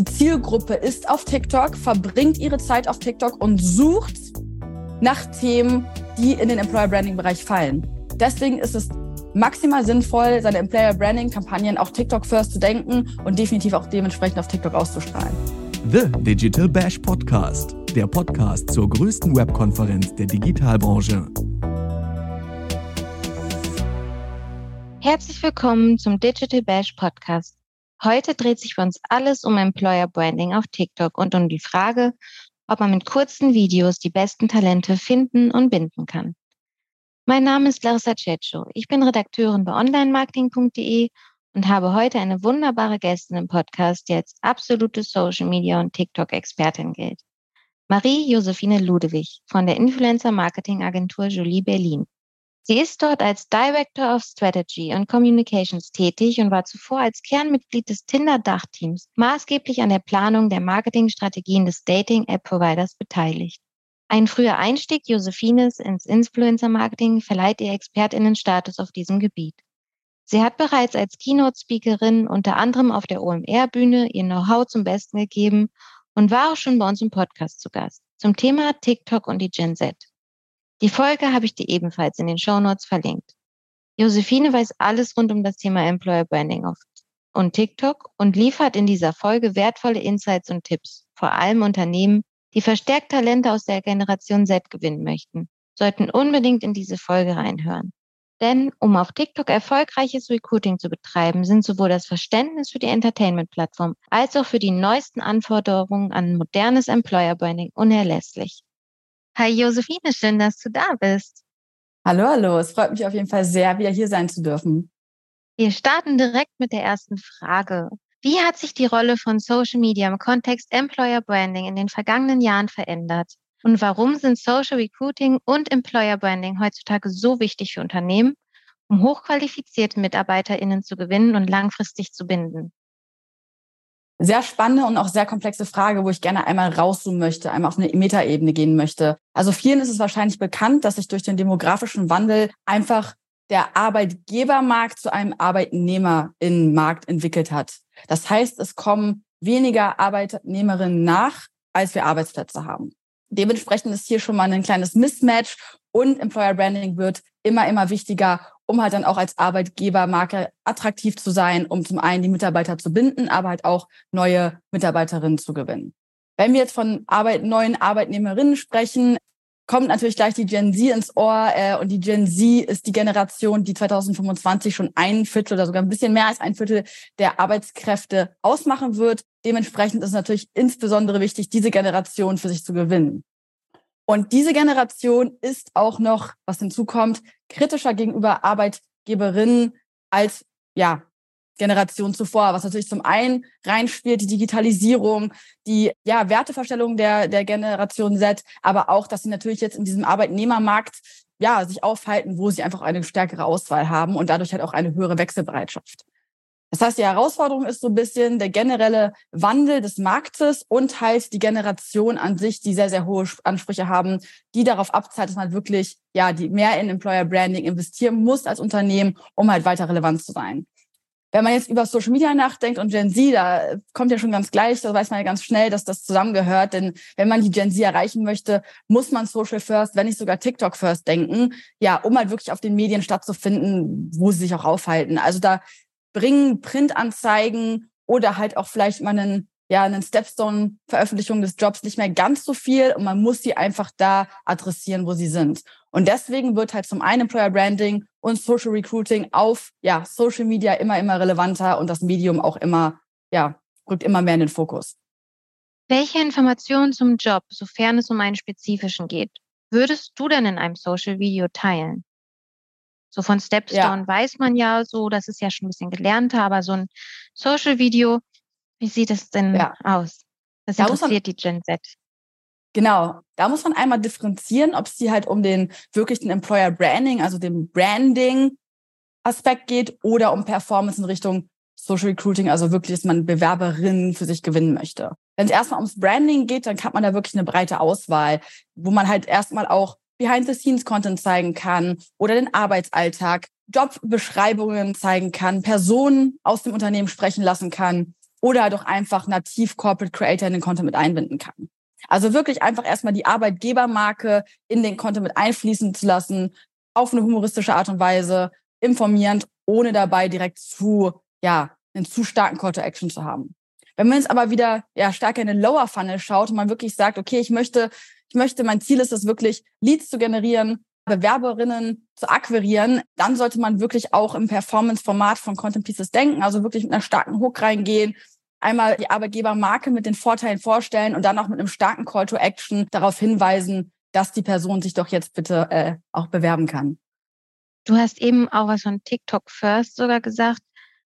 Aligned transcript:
die 0.00 0.04
Zielgruppe 0.04 0.74
ist 0.74 1.10
auf 1.10 1.26
TikTok, 1.26 1.76
verbringt 1.76 2.38
ihre 2.38 2.56
Zeit 2.56 2.88
auf 2.88 2.98
TikTok 2.98 3.42
und 3.42 3.58
sucht 3.58 4.14
nach 5.02 5.26
Themen, 5.26 5.86
die 6.16 6.32
in 6.32 6.48
den 6.48 6.58
Employer 6.58 6.88
Branding 6.88 7.18
Bereich 7.18 7.44
fallen. 7.44 7.86
Deswegen 8.14 8.58
ist 8.58 8.74
es 8.74 8.88
maximal 9.34 9.84
sinnvoll, 9.84 10.40
seine 10.40 10.56
Employer 10.56 10.94
Branding 10.94 11.28
Kampagnen 11.28 11.76
auch 11.76 11.90
TikTok 11.90 12.24
First 12.24 12.52
zu 12.52 12.58
denken 12.58 13.10
und 13.24 13.38
definitiv 13.38 13.74
auch 13.74 13.86
dementsprechend 13.86 14.38
auf 14.38 14.48
TikTok 14.48 14.72
auszustrahlen. 14.72 15.34
The 15.90 16.10
Digital 16.22 16.66
Bash 16.66 16.98
Podcast, 16.98 17.76
der 17.94 18.06
Podcast 18.06 18.70
zur 18.70 18.88
größten 18.88 19.36
Webkonferenz 19.36 20.14
der 20.14 20.26
Digitalbranche. 20.26 21.26
Herzlich 25.00 25.42
willkommen 25.42 25.98
zum 25.98 26.18
Digital 26.18 26.62
Bash 26.62 26.92
Podcast. 26.92 27.59
Heute 28.02 28.34
dreht 28.34 28.58
sich 28.58 28.74
für 28.76 28.82
uns 28.82 28.98
alles 29.10 29.44
um 29.44 29.58
Employer 29.58 30.08
Branding 30.08 30.54
auf 30.54 30.64
TikTok 30.66 31.18
und 31.18 31.34
um 31.34 31.50
die 31.50 31.58
Frage, 31.58 32.14
ob 32.66 32.80
man 32.80 32.92
mit 32.92 33.04
kurzen 33.04 33.52
Videos 33.52 33.98
die 33.98 34.08
besten 34.08 34.48
Talente 34.48 34.96
finden 34.96 35.50
und 35.50 35.68
binden 35.68 36.06
kann. 36.06 36.34
Mein 37.26 37.44
Name 37.44 37.68
ist 37.68 37.84
Larissa 37.84 38.14
Cecho. 38.16 38.64
Ich 38.72 38.88
bin 38.88 39.02
Redakteurin 39.02 39.64
bei 39.64 39.72
onlinemarketing.de 39.72 41.10
und 41.52 41.68
habe 41.68 41.92
heute 41.92 42.18
eine 42.18 42.42
wunderbare 42.42 42.98
Gästin 42.98 43.36
im 43.36 43.48
Podcast, 43.48 44.08
die 44.08 44.14
als 44.14 44.34
absolute 44.40 45.02
Social 45.02 45.46
Media 45.46 45.78
und 45.78 45.92
TikTok-Expertin 45.92 46.94
gilt. 46.94 47.20
Marie-Josephine 47.88 48.78
Ludewig 48.78 49.42
von 49.46 49.66
der 49.66 49.76
Influencer 49.76 50.32
Marketing 50.32 50.82
Agentur 50.82 51.26
Jolie 51.26 51.60
Berlin. 51.60 52.06
Sie 52.62 52.78
ist 52.78 53.02
dort 53.02 53.22
als 53.22 53.48
Director 53.48 54.14
of 54.14 54.22
Strategy 54.22 54.92
and 54.92 55.08
Communications 55.08 55.90
tätig 55.90 56.40
und 56.40 56.50
war 56.50 56.64
zuvor 56.64 57.00
als 57.00 57.22
Kernmitglied 57.22 57.88
des 57.88 58.04
Tinder-Dachteams 58.04 59.08
maßgeblich 59.16 59.80
an 59.82 59.88
der 59.88 59.98
Planung 59.98 60.50
der 60.50 60.60
Marketingstrategien 60.60 61.64
des 61.64 61.84
Dating-App-Providers 61.84 62.96
beteiligt. 62.96 63.60
Ein 64.08 64.26
früher 64.26 64.58
Einstieg 64.58 65.08
Josephines 65.08 65.78
ins 65.78 66.04
Influencer-Marketing 66.04 67.20
verleiht 67.20 67.60
ihr 67.60 67.72
ExpertInnenstatus 67.72 68.78
auf 68.78 68.92
diesem 68.92 69.20
Gebiet. 69.20 69.54
Sie 70.24 70.42
hat 70.42 70.58
bereits 70.58 70.94
als 70.94 71.16
Keynote-Speakerin 71.18 72.28
unter 72.28 72.56
anderem 72.56 72.92
auf 72.92 73.06
der 73.06 73.22
OMR-Bühne 73.22 74.10
ihr 74.12 74.24
Know-how 74.24 74.66
zum 74.66 74.84
Besten 74.84 75.18
gegeben 75.18 75.70
und 76.14 76.30
war 76.30 76.52
auch 76.52 76.56
schon 76.56 76.78
bei 76.78 76.88
uns 76.88 77.00
im 77.00 77.10
Podcast 77.10 77.60
zu 77.60 77.70
Gast 77.70 78.02
zum 78.16 78.36
Thema 78.36 78.74
TikTok 78.80 79.26
und 79.26 79.38
die 79.38 79.50
Gen 79.50 79.74
Z. 79.74 80.09
Die 80.82 80.88
Folge 80.88 81.32
habe 81.32 81.44
ich 81.44 81.54
dir 81.54 81.68
ebenfalls 81.68 82.18
in 82.18 82.26
den 82.26 82.38
Show 82.38 82.58
Notes 82.58 82.86
verlinkt. 82.86 83.34
Josephine 83.98 84.52
weiß 84.52 84.72
alles 84.78 85.14
rund 85.16 85.30
um 85.30 85.44
das 85.44 85.56
Thema 85.56 85.86
Employer 85.86 86.24
Branding 86.24 86.64
auf 86.64 86.78
und 87.32 87.52
TikTok 87.52 88.10
und 88.16 88.34
liefert 88.34 88.76
in 88.76 88.86
dieser 88.86 89.12
Folge 89.12 89.54
wertvolle 89.54 90.00
Insights 90.00 90.50
und 90.50 90.64
Tipps, 90.64 91.06
vor 91.14 91.32
allem 91.32 91.62
Unternehmen, 91.62 92.22
die 92.54 92.60
verstärkt 92.60 93.12
Talente 93.12 93.52
aus 93.52 93.64
der 93.64 93.82
Generation 93.82 94.46
Z 94.46 94.70
gewinnen 94.70 95.04
möchten, 95.04 95.48
sollten 95.74 96.10
unbedingt 96.10 96.62
in 96.62 96.74
diese 96.74 96.96
Folge 96.96 97.36
reinhören. 97.36 97.92
Denn 98.40 98.72
um 98.78 98.96
auf 98.96 99.12
TikTok 99.12 99.50
erfolgreiches 99.50 100.30
Recruiting 100.30 100.78
zu 100.78 100.88
betreiben, 100.88 101.44
sind 101.44 101.62
sowohl 101.62 101.90
das 101.90 102.06
Verständnis 102.06 102.70
für 102.70 102.78
die 102.78 102.86
Entertainment-Plattform 102.86 103.96
als 104.08 104.34
auch 104.34 104.46
für 104.46 104.58
die 104.58 104.70
neuesten 104.70 105.20
Anforderungen 105.20 106.10
an 106.10 106.36
modernes 106.36 106.88
Employer 106.88 107.36
Branding 107.36 107.70
unerlässlich. 107.74 108.62
Hi 109.36 109.48
Josephine, 109.48 110.12
schön, 110.12 110.38
dass 110.38 110.58
du 110.58 110.70
da 110.70 110.94
bist. 110.98 111.44
Hallo, 112.04 112.26
hallo. 112.28 112.58
Es 112.58 112.72
freut 112.72 112.90
mich 112.92 113.04
auf 113.06 113.12
jeden 113.12 113.26
Fall 113.26 113.44
sehr, 113.44 113.78
wieder 113.78 113.90
hier 113.90 114.08
sein 114.08 114.28
zu 114.28 114.42
dürfen. 114.42 114.90
Wir 115.56 115.70
starten 115.70 116.16
direkt 116.16 116.52
mit 116.58 116.72
der 116.72 116.82
ersten 116.82 117.18
Frage. 117.18 117.90
Wie 118.22 118.38
hat 118.40 118.56
sich 118.56 118.74
die 118.74 118.86
Rolle 118.86 119.16
von 119.16 119.38
Social 119.38 119.80
Media 119.80 120.08
im 120.08 120.18
Kontext 120.18 120.72
Employer 120.72 121.20
Branding 121.20 121.66
in 121.66 121.76
den 121.76 121.88
vergangenen 121.88 122.40
Jahren 122.40 122.68
verändert? 122.68 123.34
Und 123.62 123.80
warum 123.80 124.16
sind 124.16 124.38
Social 124.38 124.78
Recruiting 124.78 125.38
und 125.44 125.70
Employer 125.70 126.16
Branding 126.16 126.60
heutzutage 126.60 127.10
so 127.10 127.40
wichtig 127.40 127.74
für 127.74 127.82
Unternehmen, 127.82 128.34
um 128.88 129.02
hochqualifizierte 129.02 130.00
MitarbeiterInnen 130.00 130.82
zu 130.82 130.96
gewinnen 130.96 131.36
und 131.36 131.48
langfristig 131.48 132.12
zu 132.12 132.26
binden? 132.26 132.72
Sehr 134.20 134.42
spannende 134.42 134.84
und 134.84 134.98
auch 134.98 135.08
sehr 135.08 135.24
komplexe 135.24 135.64
Frage, 135.64 136.04
wo 136.04 136.10
ich 136.10 136.20
gerne 136.20 136.46
einmal 136.46 136.72
rauszoomen 136.72 137.18
möchte, 137.18 137.50
einmal 137.50 137.70
auf 137.70 137.78
eine 137.78 137.88
Metaebene 137.88 138.52
gehen 138.52 138.76
möchte. 138.76 139.16
Also 139.32 139.50
vielen 139.50 139.80
ist 139.80 139.88
es 139.88 139.98
wahrscheinlich 139.98 140.38
bekannt, 140.38 140.84
dass 140.84 140.96
sich 140.96 141.08
durch 141.08 141.22
den 141.22 141.38
demografischen 141.38 142.10
Wandel 142.10 142.50
einfach 142.66 143.14
der 143.48 143.76
Arbeitgebermarkt 143.76 145.00
zu 145.00 145.12
einem 145.12 145.34
Arbeitnehmerinnenmarkt 145.38 147.08
entwickelt 147.08 147.50
hat. 147.50 147.78
Das 148.06 148.28
heißt, 148.28 148.60
es 148.60 148.76
kommen 148.76 149.24
weniger 149.40 149.98
Arbeitnehmerinnen 149.98 151.02
nach, 151.02 151.46
als 151.72 151.94
wir 151.94 152.04
Arbeitsplätze 152.04 152.64
haben. 152.64 152.92
Dementsprechend 153.30 153.94
ist 153.94 154.06
hier 154.06 154.20
schon 154.20 154.36
mal 154.36 154.52
ein 154.52 154.62
kleines 154.62 154.94
Mismatch 154.94 155.56
und 155.92 156.20
Employer 156.20 156.54
Branding 156.54 156.96
wird 156.96 157.22
immer, 157.42 157.66
immer 157.68 157.88
wichtiger, 157.88 158.40
um 158.70 158.80
halt 158.80 158.92
dann 158.92 159.04
auch 159.04 159.16
als 159.16 159.36
Arbeitgebermarke 159.36 160.50
attraktiv 160.64 161.16
zu 161.16 161.32
sein, 161.32 161.66
um 161.66 161.84
zum 161.84 161.98
einen 161.98 162.22
die 162.22 162.28
Mitarbeiter 162.28 162.78
zu 162.78 162.92
binden, 162.92 163.28
aber 163.28 163.48
halt 163.48 163.64
auch 163.64 163.88
neue 164.12 164.60
Mitarbeiterinnen 164.70 165.38
zu 165.38 165.52
gewinnen. 165.52 165.92
Wenn 166.38 166.52
wir 166.52 166.60
jetzt 166.60 166.72
von 166.72 167.02
Arbeit, 167.06 167.42
neuen 167.42 167.80
Arbeitnehmerinnen 167.80 168.56
sprechen, 168.56 169.18
kommt 169.66 169.88
natürlich 169.88 170.16
gleich 170.16 170.34
die 170.34 170.46
Gen 170.46 170.72
Z 170.72 170.94
ins 170.94 171.16
Ohr. 171.16 171.50
Äh, 171.54 171.76
und 171.76 171.88
die 171.88 172.00
Gen 172.00 172.26
Z 172.26 172.64
ist 172.68 172.86
die 172.86 172.92
Generation, 172.92 173.64
die 173.64 173.74
2025 173.74 174.74
schon 174.74 174.90
ein 174.94 175.26
Viertel 175.26 175.54
oder 175.54 175.66
sogar 175.66 175.82
ein 175.82 175.88
bisschen 175.88 176.12
mehr 176.12 176.28
als 176.28 176.40
ein 176.40 176.54
Viertel 176.54 176.84
der 177.18 177.40
Arbeitskräfte 177.40 178.34
ausmachen 178.40 178.96
wird. 178.96 179.22
Dementsprechend 179.44 180.02
ist 180.02 180.10
es 180.10 180.14
natürlich 180.14 180.48
insbesondere 180.54 181.20
wichtig, 181.20 181.50
diese 181.50 181.70
Generation 181.70 182.38
für 182.38 182.48
sich 182.48 182.64
zu 182.64 182.72
gewinnen. 182.72 183.24
Und 184.10 184.32
diese 184.32 184.52
Generation 184.52 185.38
ist 185.40 185.70
auch 185.74 186.00
noch, 186.00 186.34
was 186.44 186.58
hinzukommt, 186.58 187.22
kritischer 187.48 187.94
gegenüber 187.94 188.42
Arbeitgeberinnen 188.42 189.78
als 190.10 190.44
ja, 190.74 191.02
Generation 191.58 192.12
zuvor, 192.12 192.52
was 192.52 192.64
natürlich 192.64 192.88
zum 192.88 193.04
einen 193.04 193.44
reinspielt, 193.64 194.20
die 194.20 194.26
Digitalisierung, 194.26 195.32
die 195.64 195.92
ja, 196.02 196.28
Werteverstellung 196.28 196.96
der, 196.96 197.28
der 197.28 197.44
Generation 197.44 198.18
Z, 198.18 198.42
aber 198.62 198.88
auch, 198.88 199.06
dass 199.06 199.22
sie 199.22 199.28
natürlich 199.28 199.60
jetzt 199.60 199.76
in 199.76 199.84
diesem 199.84 200.04
Arbeitnehmermarkt 200.04 200.96
ja, 201.38 201.64
sich 201.64 201.84
aufhalten, 201.84 202.36
wo 202.36 202.50
sie 202.50 202.64
einfach 202.64 202.80
eine 202.80 203.04
stärkere 203.04 203.44
Auswahl 203.44 203.90
haben 203.90 204.16
und 204.16 204.28
dadurch 204.28 204.50
halt 204.50 204.62
auch 204.62 204.72
eine 204.72 204.92
höhere 204.92 205.18
Wechselbereitschaft. 205.18 206.04
Das 206.70 206.80
heißt, 206.80 206.98
die 206.98 207.04
Herausforderung 207.04 207.66
ist 207.66 207.80
so 207.80 207.88
ein 207.88 207.94
bisschen 207.94 208.38
der 208.38 208.48
generelle 208.48 209.12
Wandel 209.32 209.80
des 209.80 209.98
Marktes 209.98 210.64
und 210.68 211.00
halt 211.00 211.32
die 211.32 211.40
Generation 211.40 212.16
an 212.16 212.38
sich, 212.38 212.60
die 212.60 212.74
sehr, 212.74 212.88
sehr 212.88 213.06
hohe 213.06 213.28
Ansprüche 213.42 213.88
haben, 213.88 214.20
die 214.54 214.62
darauf 214.62 214.94
abzahlt, 214.94 215.28
dass 215.28 215.36
man 215.36 215.52
wirklich, 215.52 215.98
ja, 216.14 216.32
die 216.32 216.48
mehr 216.48 216.80
in 216.80 216.88
Employer 216.88 217.24
Branding 217.24 217.64
investieren 217.64 218.22
muss 218.22 218.46
als 218.46 218.60
Unternehmen, 218.60 219.18
um 219.34 219.50
halt 219.50 219.64
weiter 219.64 219.88
relevant 219.88 220.22
zu 220.22 220.30
sein. 220.32 220.66
Wenn 221.32 221.44
man 221.44 221.52
jetzt 221.52 221.68
über 221.68 221.86
Social 221.86 222.10
Media 222.10 222.34
nachdenkt 222.34 222.78
und 222.78 222.90
Gen 222.90 223.10
Z, 223.10 223.34
da 223.34 223.76
kommt 223.92 224.10
ja 224.10 224.18
schon 224.18 224.32
ganz 224.32 224.50
gleich, 224.50 224.80
da 224.80 224.92
weiß 224.92 225.10
man 225.10 225.20
ja 225.20 225.24
ganz 225.24 225.44
schnell, 225.44 225.70
dass 225.70 225.84
das 225.84 226.02
zusammengehört. 226.02 226.72
Denn 226.72 226.94
wenn 227.16 227.28
man 227.28 227.40
die 227.42 227.52
Gen 227.52 227.70
Z 227.70 227.82
erreichen 227.82 228.24
möchte, 228.24 228.62
muss 228.88 229.12
man 229.12 229.26
Social 229.26 229.60
First, 229.60 229.94
wenn 229.94 230.06
nicht 230.06 230.18
sogar 230.18 230.40
TikTok 230.40 230.76
First 230.76 231.06
denken, 231.06 231.54
ja, 231.78 231.96
um 231.96 232.18
halt 232.18 232.30
wirklich 232.30 232.50
auf 232.50 232.60
den 232.60 232.74
Medien 232.74 233.02
stattzufinden, 233.02 234.10
wo 234.12 234.32
sie 234.32 234.38
sich 234.38 234.54
auch 234.54 234.64
aufhalten. 234.64 235.18
Also 235.18 235.38
da 235.38 235.60
bringen 236.12 236.60
Printanzeigen 236.60 237.90
oder 238.06 238.36
halt 238.36 238.56
auch 238.56 238.66
vielleicht 238.66 239.00
mal 239.00 239.18
einen, 239.18 239.48
ja, 239.68 239.84
einen 239.84 240.02
Stepstone-Veröffentlichung 240.02 241.40
des 241.42 241.54
Jobs 241.58 241.82
nicht 241.82 241.96
mehr 241.96 242.10
ganz 242.10 242.44
so 242.44 242.54
viel 242.54 242.92
und 242.96 243.04
man 243.04 243.22
muss 243.22 243.42
sie 243.42 243.56
einfach 243.56 243.90
da 243.96 244.28
adressieren, 244.44 245.06
wo 245.06 245.12
sie 245.12 245.28
sind. 245.28 245.62
Und 245.90 246.08
deswegen 246.08 246.56
wird 246.56 246.74
halt 246.74 246.86
zum 246.86 247.02
einen 247.02 247.22
Employer 247.22 247.50
Branding 247.50 248.04
und 248.20 248.40
Social 248.40 248.72
Recruiting 248.72 249.28
auf, 249.32 249.70
ja, 249.82 250.04
Social 250.04 250.44
Media 250.44 250.74
immer, 250.74 250.98
immer 250.98 251.20
relevanter 251.20 251.78
und 251.78 251.88
das 251.88 252.00
Medium 252.00 252.40
auch 252.40 252.56
immer, 252.56 253.00
ja, 253.32 253.60
rückt 253.88 254.02
immer 254.02 254.22
mehr 254.22 254.34
in 254.34 254.40
den 254.40 254.48
Fokus. 254.48 254.96
Welche 255.88 256.20
Informationen 256.20 256.92
zum 256.92 257.16
Job, 257.16 257.42
sofern 257.48 257.98
es 257.98 258.10
um 258.10 258.20
einen 258.20 258.36
spezifischen 258.36 259.08
geht, 259.08 259.30
würdest 259.70 260.12
du 260.14 260.28
denn 260.28 260.46
in 260.46 260.58
einem 260.58 260.76
Social 260.76 261.18
Video 261.18 261.46
teilen? 261.52 262.04
So 263.10 263.22
von 263.22 263.40
Stepstone 263.40 264.02
ja. 264.02 264.06
weiß 264.06 264.38
man 264.38 264.56
ja 264.56 264.84
so, 264.84 265.08
das 265.08 265.28
ist 265.28 265.40
ja 265.40 265.50
schon 265.50 265.66
ein 265.66 265.70
bisschen 265.70 265.90
gelernter, 265.90 266.42
aber 266.42 266.62
so 266.62 266.72
ein 266.72 266.86
Social 267.34 267.78
Video, 267.78 268.20
wie 268.78 268.88
sieht 268.88 269.10
es 269.10 269.30
denn 269.30 269.54
ja. 269.54 269.74
aus? 269.82 270.24
Das 270.66 270.76
da 270.76 270.84
interessiert 270.84 271.10
man, 271.10 271.22
die 271.22 271.36
Gen 271.36 271.62
Z. 271.64 271.80
Genau, 272.72 273.20
da 273.34 273.48
muss 273.48 273.64
man 273.64 273.72
einmal 273.72 274.00
differenzieren, 274.00 274.74
ob 274.74 274.86
es 274.86 274.94
hier 274.94 275.10
halt 275.10 275.26
um 275.26 275.42
den 275.42 275.72
wirklichen 275.92 276.30
Employer 276.30 276.70
Branding, 276.70 277.20
also 277.20 277.38
den 277.38 277.68
Branding 277.70 278.56
Aspekt 279.24 279.66
geht 279.66 279.98
oder 280.02 280.32
um 280.32 280.44
Performance 280.44 280.98
in 280.98 281.04
Richtung 281.04 281.50
Social 281.74 282.08
Recruiting, 282.08 282.48
also 282.48 282.70
wirklich, 282.70 282.98
dass 282.98 283.04
man 283.04 283.26
Bewerberinnen 283.26 284.14
für 284.14 284.26
sich 284.26 284.42
gewinnen 284.42 284.74
möchte. 284.74 285.12
Wenn 285.36 285.46
es 285.46 285.52
erstmal 285.52 285.78
ums 285.78 285.98
Branding 285.98 286.46
geht, 286.46 286.66
dann 286.66 286.78
hat 286.78 286.94
man 286.94 287.02
da 287.02 287.14
wirklich 287.14 287.34
eine 287.34 287.44
breite 287.44 287.80
Auswahl, 287.80 288.40
wo 288.74 288.90
man 288.90 289.08
halt 289.08 289.26
erstmal 289.26 289.66
auch 289.66 289.96
Behind-the-Scenes-Content 290.20 291.18
zeigen 291.18 291.54
kann 291.54 291.96
oder 292.18 292.34
den 292.34 292.52
Arbeitsalltag, 292.52 293.48
Jobbeschreibungen 293.74 294.94
zeigen 294.94 295.32
kann, 295.32 295.62
Personen 295.62 296.38
aus 296.42 296.62
dem 296.62 296.74
Unternehmen 296.74 297.08
sprechen 297.08 297.42
lassen 297.42 297.70
kann. 297.70 298.14
oder 298.42 298.70
doch 298.70 298.86
einfach 298.86 299.26
nativ 299.26 299.76
Corporate 299.76 300.12
Creator 300.12 300.46
in 300.46 300.54
den 300.54 300.62
Content 300.62 300.86
mit 300.86 300.94
einbinden 300.94 301.36
kann. 301.36 301.68
Also 302.08 302.32
wirklich 302.32 302.62
einfach 302.62 302.86
erstmal 302.86 303.12
die 303.12 303.26
Arbeitgebermarke 303.26 304.44
in 304.68 304.82
den 304.82 304.96
Content 304.96 305.24
mit 305.24 305.36
einfließen 305.36 305.92
zu 305.94 306.06
lassen, 306.06 306.54
auf 306.94 307.12
eine 307.12 307.22
humoristische 307.22 307.74
Art 307.74 307.90
und 307.90 307.98
Weise, 307.98 308.50
informierend, 308.80 309.46
ohne 309.66 309.92
dabei 309.92 310.28
direkt 310.28 310.58
zu, 310.58 311.12
ja, 311.44 311.76
einen 311.92 312.06
zu 312.06 312.24
starken 312.24 312.56
Call 312.56 312.72
to 312.72 312.80
Action 312.80 313.10
zu 313.10 313.24
haben. 313.24 313.54
Wenn 313.96 314.08
man 314.08 314.16
jetzt 314.16 314.30
aber 314.30 314.48
wieder 314.48 314.84
ja, 314.94 315.12
stärker 315.12 315.42
in 315.42 315.48
den 315.48 315.60
Lower 315.60 315.86
Funnel 315.86 316.18
schaut 316.18 316.48
und 316.48 316.56
man 316.56 316.70
wirklich 316.70 316.96
sagt, 316.96 317.18
okay, 317.18 317.38
ich 317.38 317.50
möchte, 317.50 317.90
ich 318.30 318.36
möchte, 318.36 318.62
mein 318.62 318.80
Ziel 318.80 319.00
ist 319.00 319.12
es 319.12 319.26
wirklich, 319.26 319.64
Leads 319.80 320.08
zu 320.08 320.16
generieren, 320.16 320.84
Bewerberinnen 321.04 322.06
zu 322.14 322.28
akquirieren, 322.28 323.02
dann 323.16 323.34
sollte 323.34 323.58
man 323.58 323.80
wirklich 323.80 324.14
auch 324.14 324.36
im 324.36 324.46
Performance-Format 324.46 325.38
von 325.38 325.56
Content 325.56 325.84
Pieces 325.84 326.10
denken, 326.10 326.42
also 326.42 326.62
wirklich 326.62 326.84
mit 326.84 326.92
einer 326.92 327.02
starken 327.02 327.40
Hook 327.40 327.60
reingehen, 327.60 328.14
einmal 328.60 328.96
die 328.96 329.10
Arbeitgebermarke 329.10 329.90
mit 329.90 330.06
den 330.06 330.14
Vorteilen 330.14 330.60
vorstellen 330.60 331.16
und 331.16 331.24
dann 331.24 331.38
auch 331.38 331.48
mit 331.48 331.58
einem 331.58 331.68
starken 331.68 332.04
Call 332.04 332.26
to 332.26 332.36
Action 332.36 332.86
darauf 332.92 333.18
hinweisen, 333.18 333.92
dass 334.12 334.30
die 334.30 334.42
Person 334.42 334.80
sich 334.80 334.94
doch 334.94 335.08
jetzt 335.08 335.34
bitte 335.34 335.68
äh, 335.70 335.96
auch 336.12 336.28
bewerben 336.28 336.66
kann. 336.66 336.98
Du 337.84 337.96
hast 337.96 338.20
eben 338.20 338.48
auch 338.48 338.68
was 338.68 338.82
von 338.82 339.02
TikTok 339.02 339.50
First 339.50 339.96
sogar 339.96 340.20
gesagt. 340.20 340.60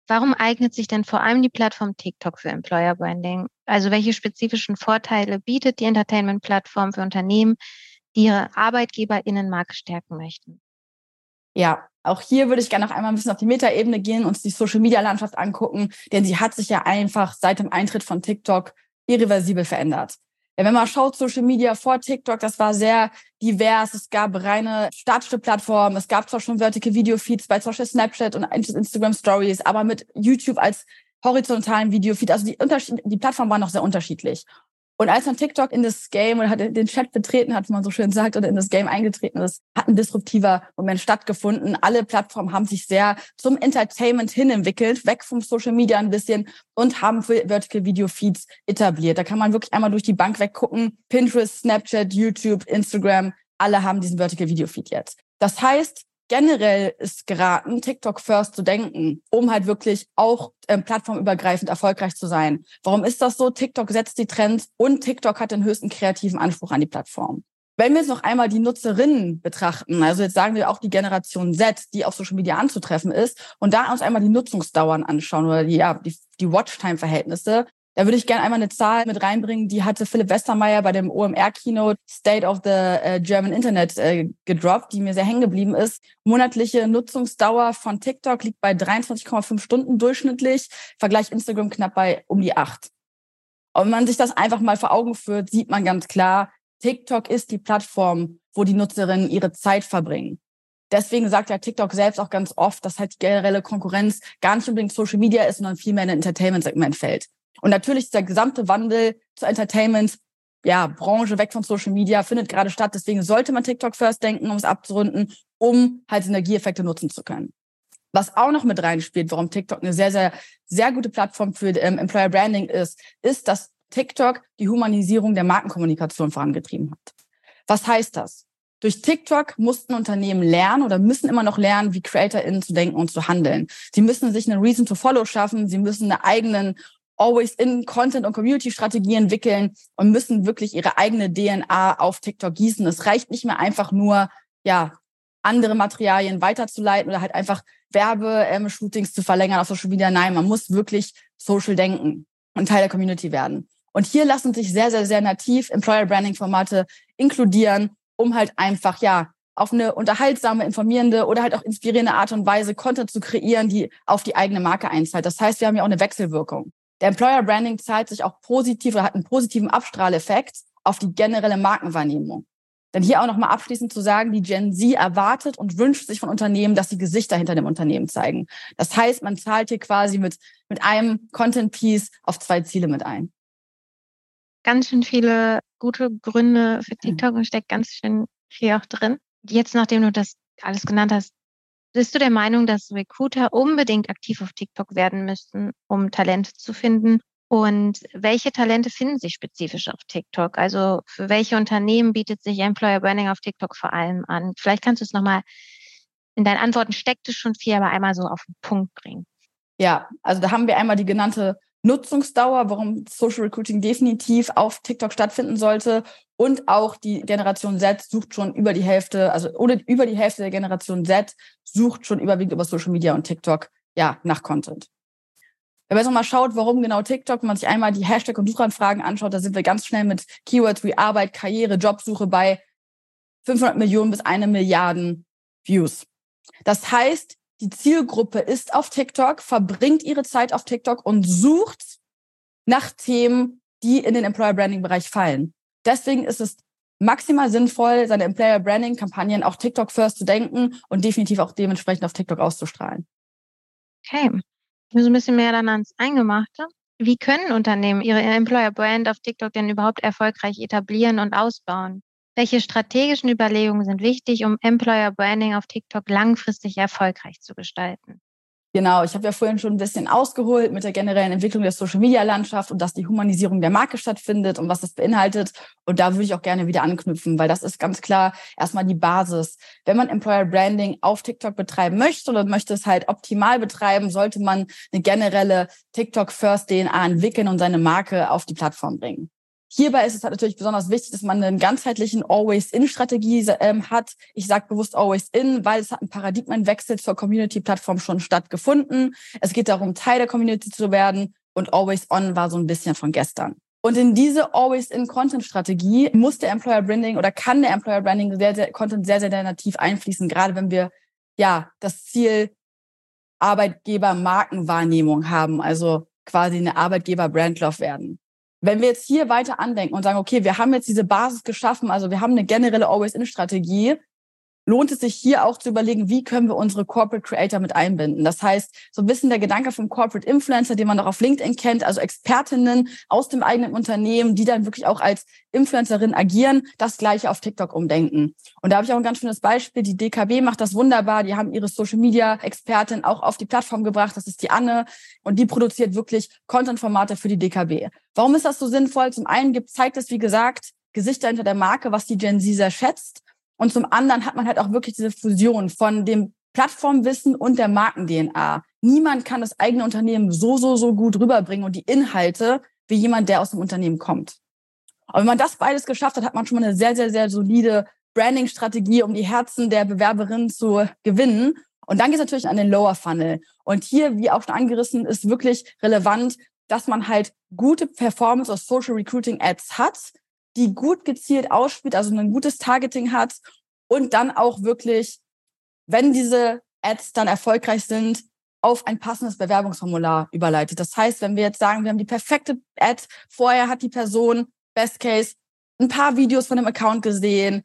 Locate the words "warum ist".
62.84-63.20, 348.14-348.44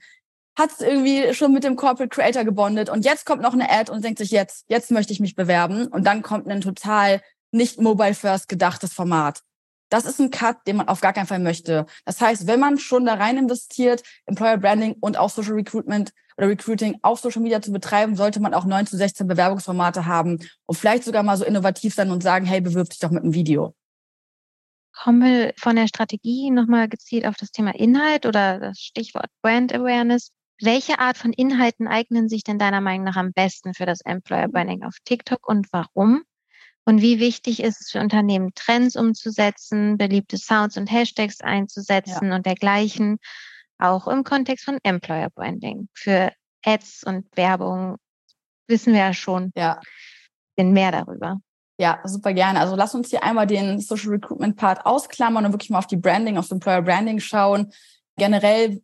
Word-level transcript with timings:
hat 0.57 0.71
es 0.71 0.79
irgendwie 0.79 1.33
schon 1.33 1.53
mit 1.53 1.65
dem 1.65 1.75
Corporate 1.75 2.09
Creator 2.09 2.45
gebondet 2.45 2.89
und 2.89 3.03
jetzt 3.03 3.25
kommt 3.25 3.41
noch 3.41 3.53
eine 3.53 3.69
Ad 3.69 3.91
und 3.91 4.05
denkt 4.05 4.19
sich 4.19 4.31
jetzt, 4.31 4.65
jetzt 4.69 4.89
möchte 4.89 5.11
ich 5.11 5.19
mich 5.19 5.35
bewerben 5.35 5.87
und 5.87 6.05
dann 6.05 6.21
kommt 6.21 6.47
ein 6.47 6.61
total 6.61 7.21
nicht 7.51 7.79
mobile 7.79 8.13
first 8.13 8.47
gedachtes 8.47 8.93
Format. 8.93 9.41
Das 9.89 10.05
ist 10.05 10.19
ein 10.19 10.31
Cut, 10.31 10.57
den 10.67 10.77
man 10.77 10.87
auf 10.87 11.01
gar 11.01 11.13
keinen 11.13 11.27
Fall 11.27 11.39
möchte. 11.39 11.85
Das 12.05 12.19
heißt, 12.19 12.47
wenn 12.47 12.59
man 12.59 12.77
schon 12.77 13.05
da 13.05 13.15
rein 13.15 13.37
investiert, 13.37 14.03
Employer 14.25 14.57
Branding 14.57 14.95
und 14.99 15.17
auch 15.17 15.29
Social 15.29 15.53
Recruitment 15.53 16.11
oder 16.37 16.49
Recruiting 16.49 16.97
auf 17.01 17.19
Social 17.19 17.41
Media 17.41 17.61
zu 17.61 17.71
betreiben, 17.71 18.15
sollte 18.15 18.39
man 18.39 18.53
auch 18.53 18.65
9 18.65 18.87
zu 18.87 18.97
16 18.97 19.27
Bewerbungsformate 19.27 20.05
haben 20.05 20.39
und 20.65 20.75
vielleicht 20.75 21.03
sogar 21.03 21.23
mal 21.23 21.37
so 21.37 21.45
innovativ 21.45 21.93
sein 21.93 22.11
und 22.11 22.23
sagen, 22.23 22.45
hey, 22.45 22.61
bewirb 22.61 22.89
dich 22.89 22.99
doch 22.99 23.11
mit 23.11 23.23
einem 23.23 23.33
Video. 23.33 23.75
Kommen 24.91 25.21
wir 25.21 25.53
von 25.57 25.75
der 25.75 25.87
Strategie 25.87 26.49
nochmal 26.51 26.87
gezielt 26.87 27.25
auf 27.25 27.35
das 27.35 27.51
Thema 27.51 27.75
Inhalt 27.75 28.25
oder 28.25 28.59
das 28.59 28.79
Stichwort 28.79 29.27
Brand 29.41 29.73
Awareness. 29.73 30.31
Welche 30.61 30.99
Art 30.99 31.17
von 31.17 31.33
Inhalten 31.33 31.87
eignen 31.87 32.29
sich 32.29 32.43
denn 32.43 32.57
deiner 32.57 32.79
Meinung 32.79 33.05
nach 33.05 33.17
am 33.17 33.33
besten 33.33 33.73
für 33.73 33.85
das 33.85 33.99
Employer 34.01 34.47
Branding 34.47 34.83
auf 34.83 34.95
TikTok 35.03 35.45
und 35.47 35.67
warum? 35.71 36.23
Und 36.85 37.01
wie 37.01 37.19
wichtig 37.19 37.61
ist 37.63 37.81
es 37.81 37.91
für 37.91 37.99
Unternehmen, 37.99 38.53
Trends 38.53 38.95
umzusetzen, 38.95 39.97
beliebte 39.97 40.37
Sounds 40.37 40.77
und 40.77 40.91
Hashtags 40.91 41.41
einzusetzen 41.41 42.29
ja. 42.29 42.35
und 42.35 42.45
dergleichen, 42.45 43.17
auch 43.79 44.07
im 44.07 44.23
Kontext 44.23 44.65
von 44.65 44.77
Employer 44.83 45.29
Branding. 45.31 45.89
Für 45.93 46.31
Ads 46.63 47.03
und 47.05 47.25
Werbung 47.35 47.97
wissen 48.67 48.93
wir 48.93 48.99
ja 48.99 49.13
schon 49.13 49.51
ja. 49.55 49.79
bin 50.55 50.71
mehr 50.71 50.91
darüber. 50.91 51.39
Ja, 51.77 51.99
super 52.05 52.33
gerne. 52.33 52.59
Also 52.59 52.75
lass 52.75 52.95
uns 52.95 53.09
hier 53.09 53.23
einmal 53.23 53.47
den 53.47 53.79
Social 53.81 54.11
Recruitment 54.11 54.55
Part 54.55 54.85
ausklammern 54.85 55.45
und 55.45 55.51
wirklich 55.51 55.69
mal 55.69 55.79
auf 55.79 55.87
die 55.87 55.97
Branding, 55.97 56.37
auf 56.37 56.49
Employer 56.49 56.81
Branding 56.81 57.19
schauen. 57.19 57.73
Generell, 58.17 58.81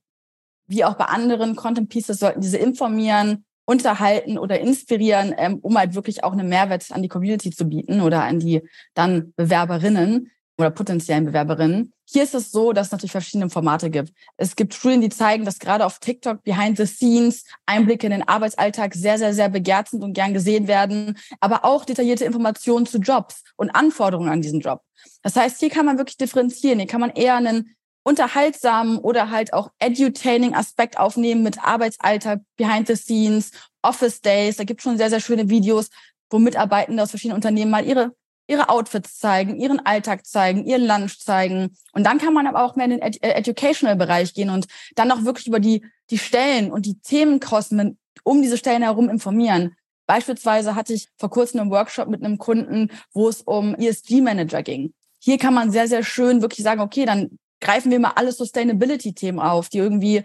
wie 0.67 0.83
auch 0.83 0.95
bei 0.95 1.05
anderen 1.05 1.55
Content 1.55 1.89
Pieces, 1.89 2.19
sollten 2.19 2.41
diese 2.41 2.57
informieren, 2.57 3.45
unterhalten 3.65 4.37
oder 4.37 4.59
inspirieren, 4.59 5.33
ähm, 5.37 5.59
um 5.61 5.77
halt 5.77 5.95
wirklich 5.95 6.23
auch 6.23 6.33
einen 6.33 6.49
Mehrwert 6.49 6.91
an 6.91 7.01
die 7.01 7.07
Community 7.07 7.51
zu 7.51 7.65
bieten 7.65 8.01
oder 8.01 8.23
an 8.23 8.39
die 8.39 8.61
dann 8.93 9.33
Bewerberinnen 9.35 10.31
oder 10.57 10.71
potenziellen 10.71 11.25
Bewerberinnen. 11.25 11.93
Hier 12.05 12.23
ist 12.23 12.35
es 12.35 12.51
so, 12.51 12.73
dass 12.73 12.87
es 12.87 12.91
natürlich 12.91 13.11
verschiedene 13.11 13.49
Formate 13.49 13.89
gibt. 13.89 14.11
Es 14.35 14.55
gibt 14.55 14.73
Studien, 14.73 15.01
die 15.01 15.09
zeigen, 15.09 15.45
dass 15.45 15.59
gerade 15.59 15.85
auf 15.85 15.99
TikTok 15.99 16.43
behind 16.43 16.77
the 16.77 16.85
scenes 16.85 17.45
Einblicke 17.65 18.05
in 18.05 18.11
den 18.11 18.27
Arbeitsalltag 18.27 18.93
sehr, 18.93 19.17
sehr, 19.17 19.33
sehr 19.33 19.49
begehrt 19.49 19.89
sind 19.89 20.03
und 20.03 20.13
gern 20.13 20.33
gesehen 20.33 20.67
werden, 20.67 21.17
aber 21.39 21.63
auch 21.63 21.85
detaillierte 21.85 22.25
Informationen 22.25 22.85
zu 22.85 22.97
Jobs 22.97 23.43
und 23.55 23.69
Anforderungen 23.69 24.29
an 24.29 24.41
diesen 24.41 24.59
Job. 24.59 24.81
Das 25.21 25.35
heißt, 25.35 25.59
hier 25.59 25.69
kann 25.69 25.85
man 25.85 25.97
wirklich 25.97 26.17
differenzieren. 26.17 26.79
Hier 26.79 26.87
kann 26.87 27.01
man 27.01 27.11
eher 27.11 27.35
einen 27.35 27.75
unterhaltsamen 28.03 28.97
oder 28.97 29.29
halt 29.29 29.53
auch 29.53 29.71
edutaining 29.79 30.55
Aspekt 30.55 30.97
aufnehmen 30.97 31.43
mit 31.43 31.63
Arbeitsalltag, 31.63 32.41
Behind 32.57 32.87
the 32.87 32.95
Scenes, 32.95 33.51
Office 33.81 34.21
Days. 34.21 34.57
Da 34.57 34.63
gibt 34.63 34.79
es 34.79 34.83
schon 34.83 34.97
sehr, 34.97 35.09
sehr 35.09 35.19
schöne 35.19 35.49
Videos, 35.49 35.89
wo 36.29 36.39
Mitarbeitende 36.39 37.03
aus 37.03 37.11
verschiedenen 37.11 37.37
Unternehmen 37.37 37.71
mal 37.71 37.85
ihre 37.85 38.13
ihre 38.51 38.69
Outfits 38.69 39.17
zeigen, 39.17 39.55
ihren 39.55 39.79
Alltag 39.85 40.25
zeigen, 40.25 40.65
ihren 40.65 40.85
Lunch 40.85 41.19
zeigen. 41.19 41.75
Und 41.93 42.05
dann 42.05 42.17
kann 42.17 42.33
man 42.33 42.47
aber 42.47 42.63
auch 42.63 42.75
mehr 42.75 42.85
in 42.85 42.91
den 42.91 43.01
Ed 43.01 43.23
äh, 43.23 43.31
Educational-Bereich 43.31 44.33
gehen 44.33 44.49
und 44.49 44.67
dann 44.95 45.11
auch 45.11 45.23
wirklich 45.23 45.47
über 45.47 45.59
die, 45.59 45.85
die 46.09 46.17
Stellen 46.17 46.71
und 46.71 46.85
die 46.85 46.99
Themenkosten 46.99 47.97
um 48.23 48.41
diese 48.41 48.57
Stellen 48.57 48.83
herum 48.83 49.09
informieren. 49.09 49.75
Beispielsweise 50.05 50.75
hatte 50.75 50.93
ich 50.93 51.07
vor 51.17 51.29
kurzem 51.29 51.61
einen 51.61 51.71
Workshop 51.71 52.09
mit 52.09 52.23
einem 52.23 52.37
Kunden, 52.37 52.89
wo 53.13 53.29
es 53.29 53.41
um 53.41 53.75
ESG-Manager 53.75 54.63
ging. 54.63 54.93
Hier 55.19 55.37
kann 55.37 55.53
man 55.53 55.71
sehr, 55.71 55.87
sehr 55.87 56.03
schön 56.03 56.41
wirklich 56.41 56.63
sagen, 56.63 56.81
okay, 56.81 57.05
dann 57.05 57.37
greifen 57.61 57.91
wir 57.91 57.99
mal 57.99 58.13
alle 58.15 58.31
Sustainability-Themen 58.31 59.39
auf, 59.39 59.69
die 59.69 59.77
irgendwie 59.77 60.23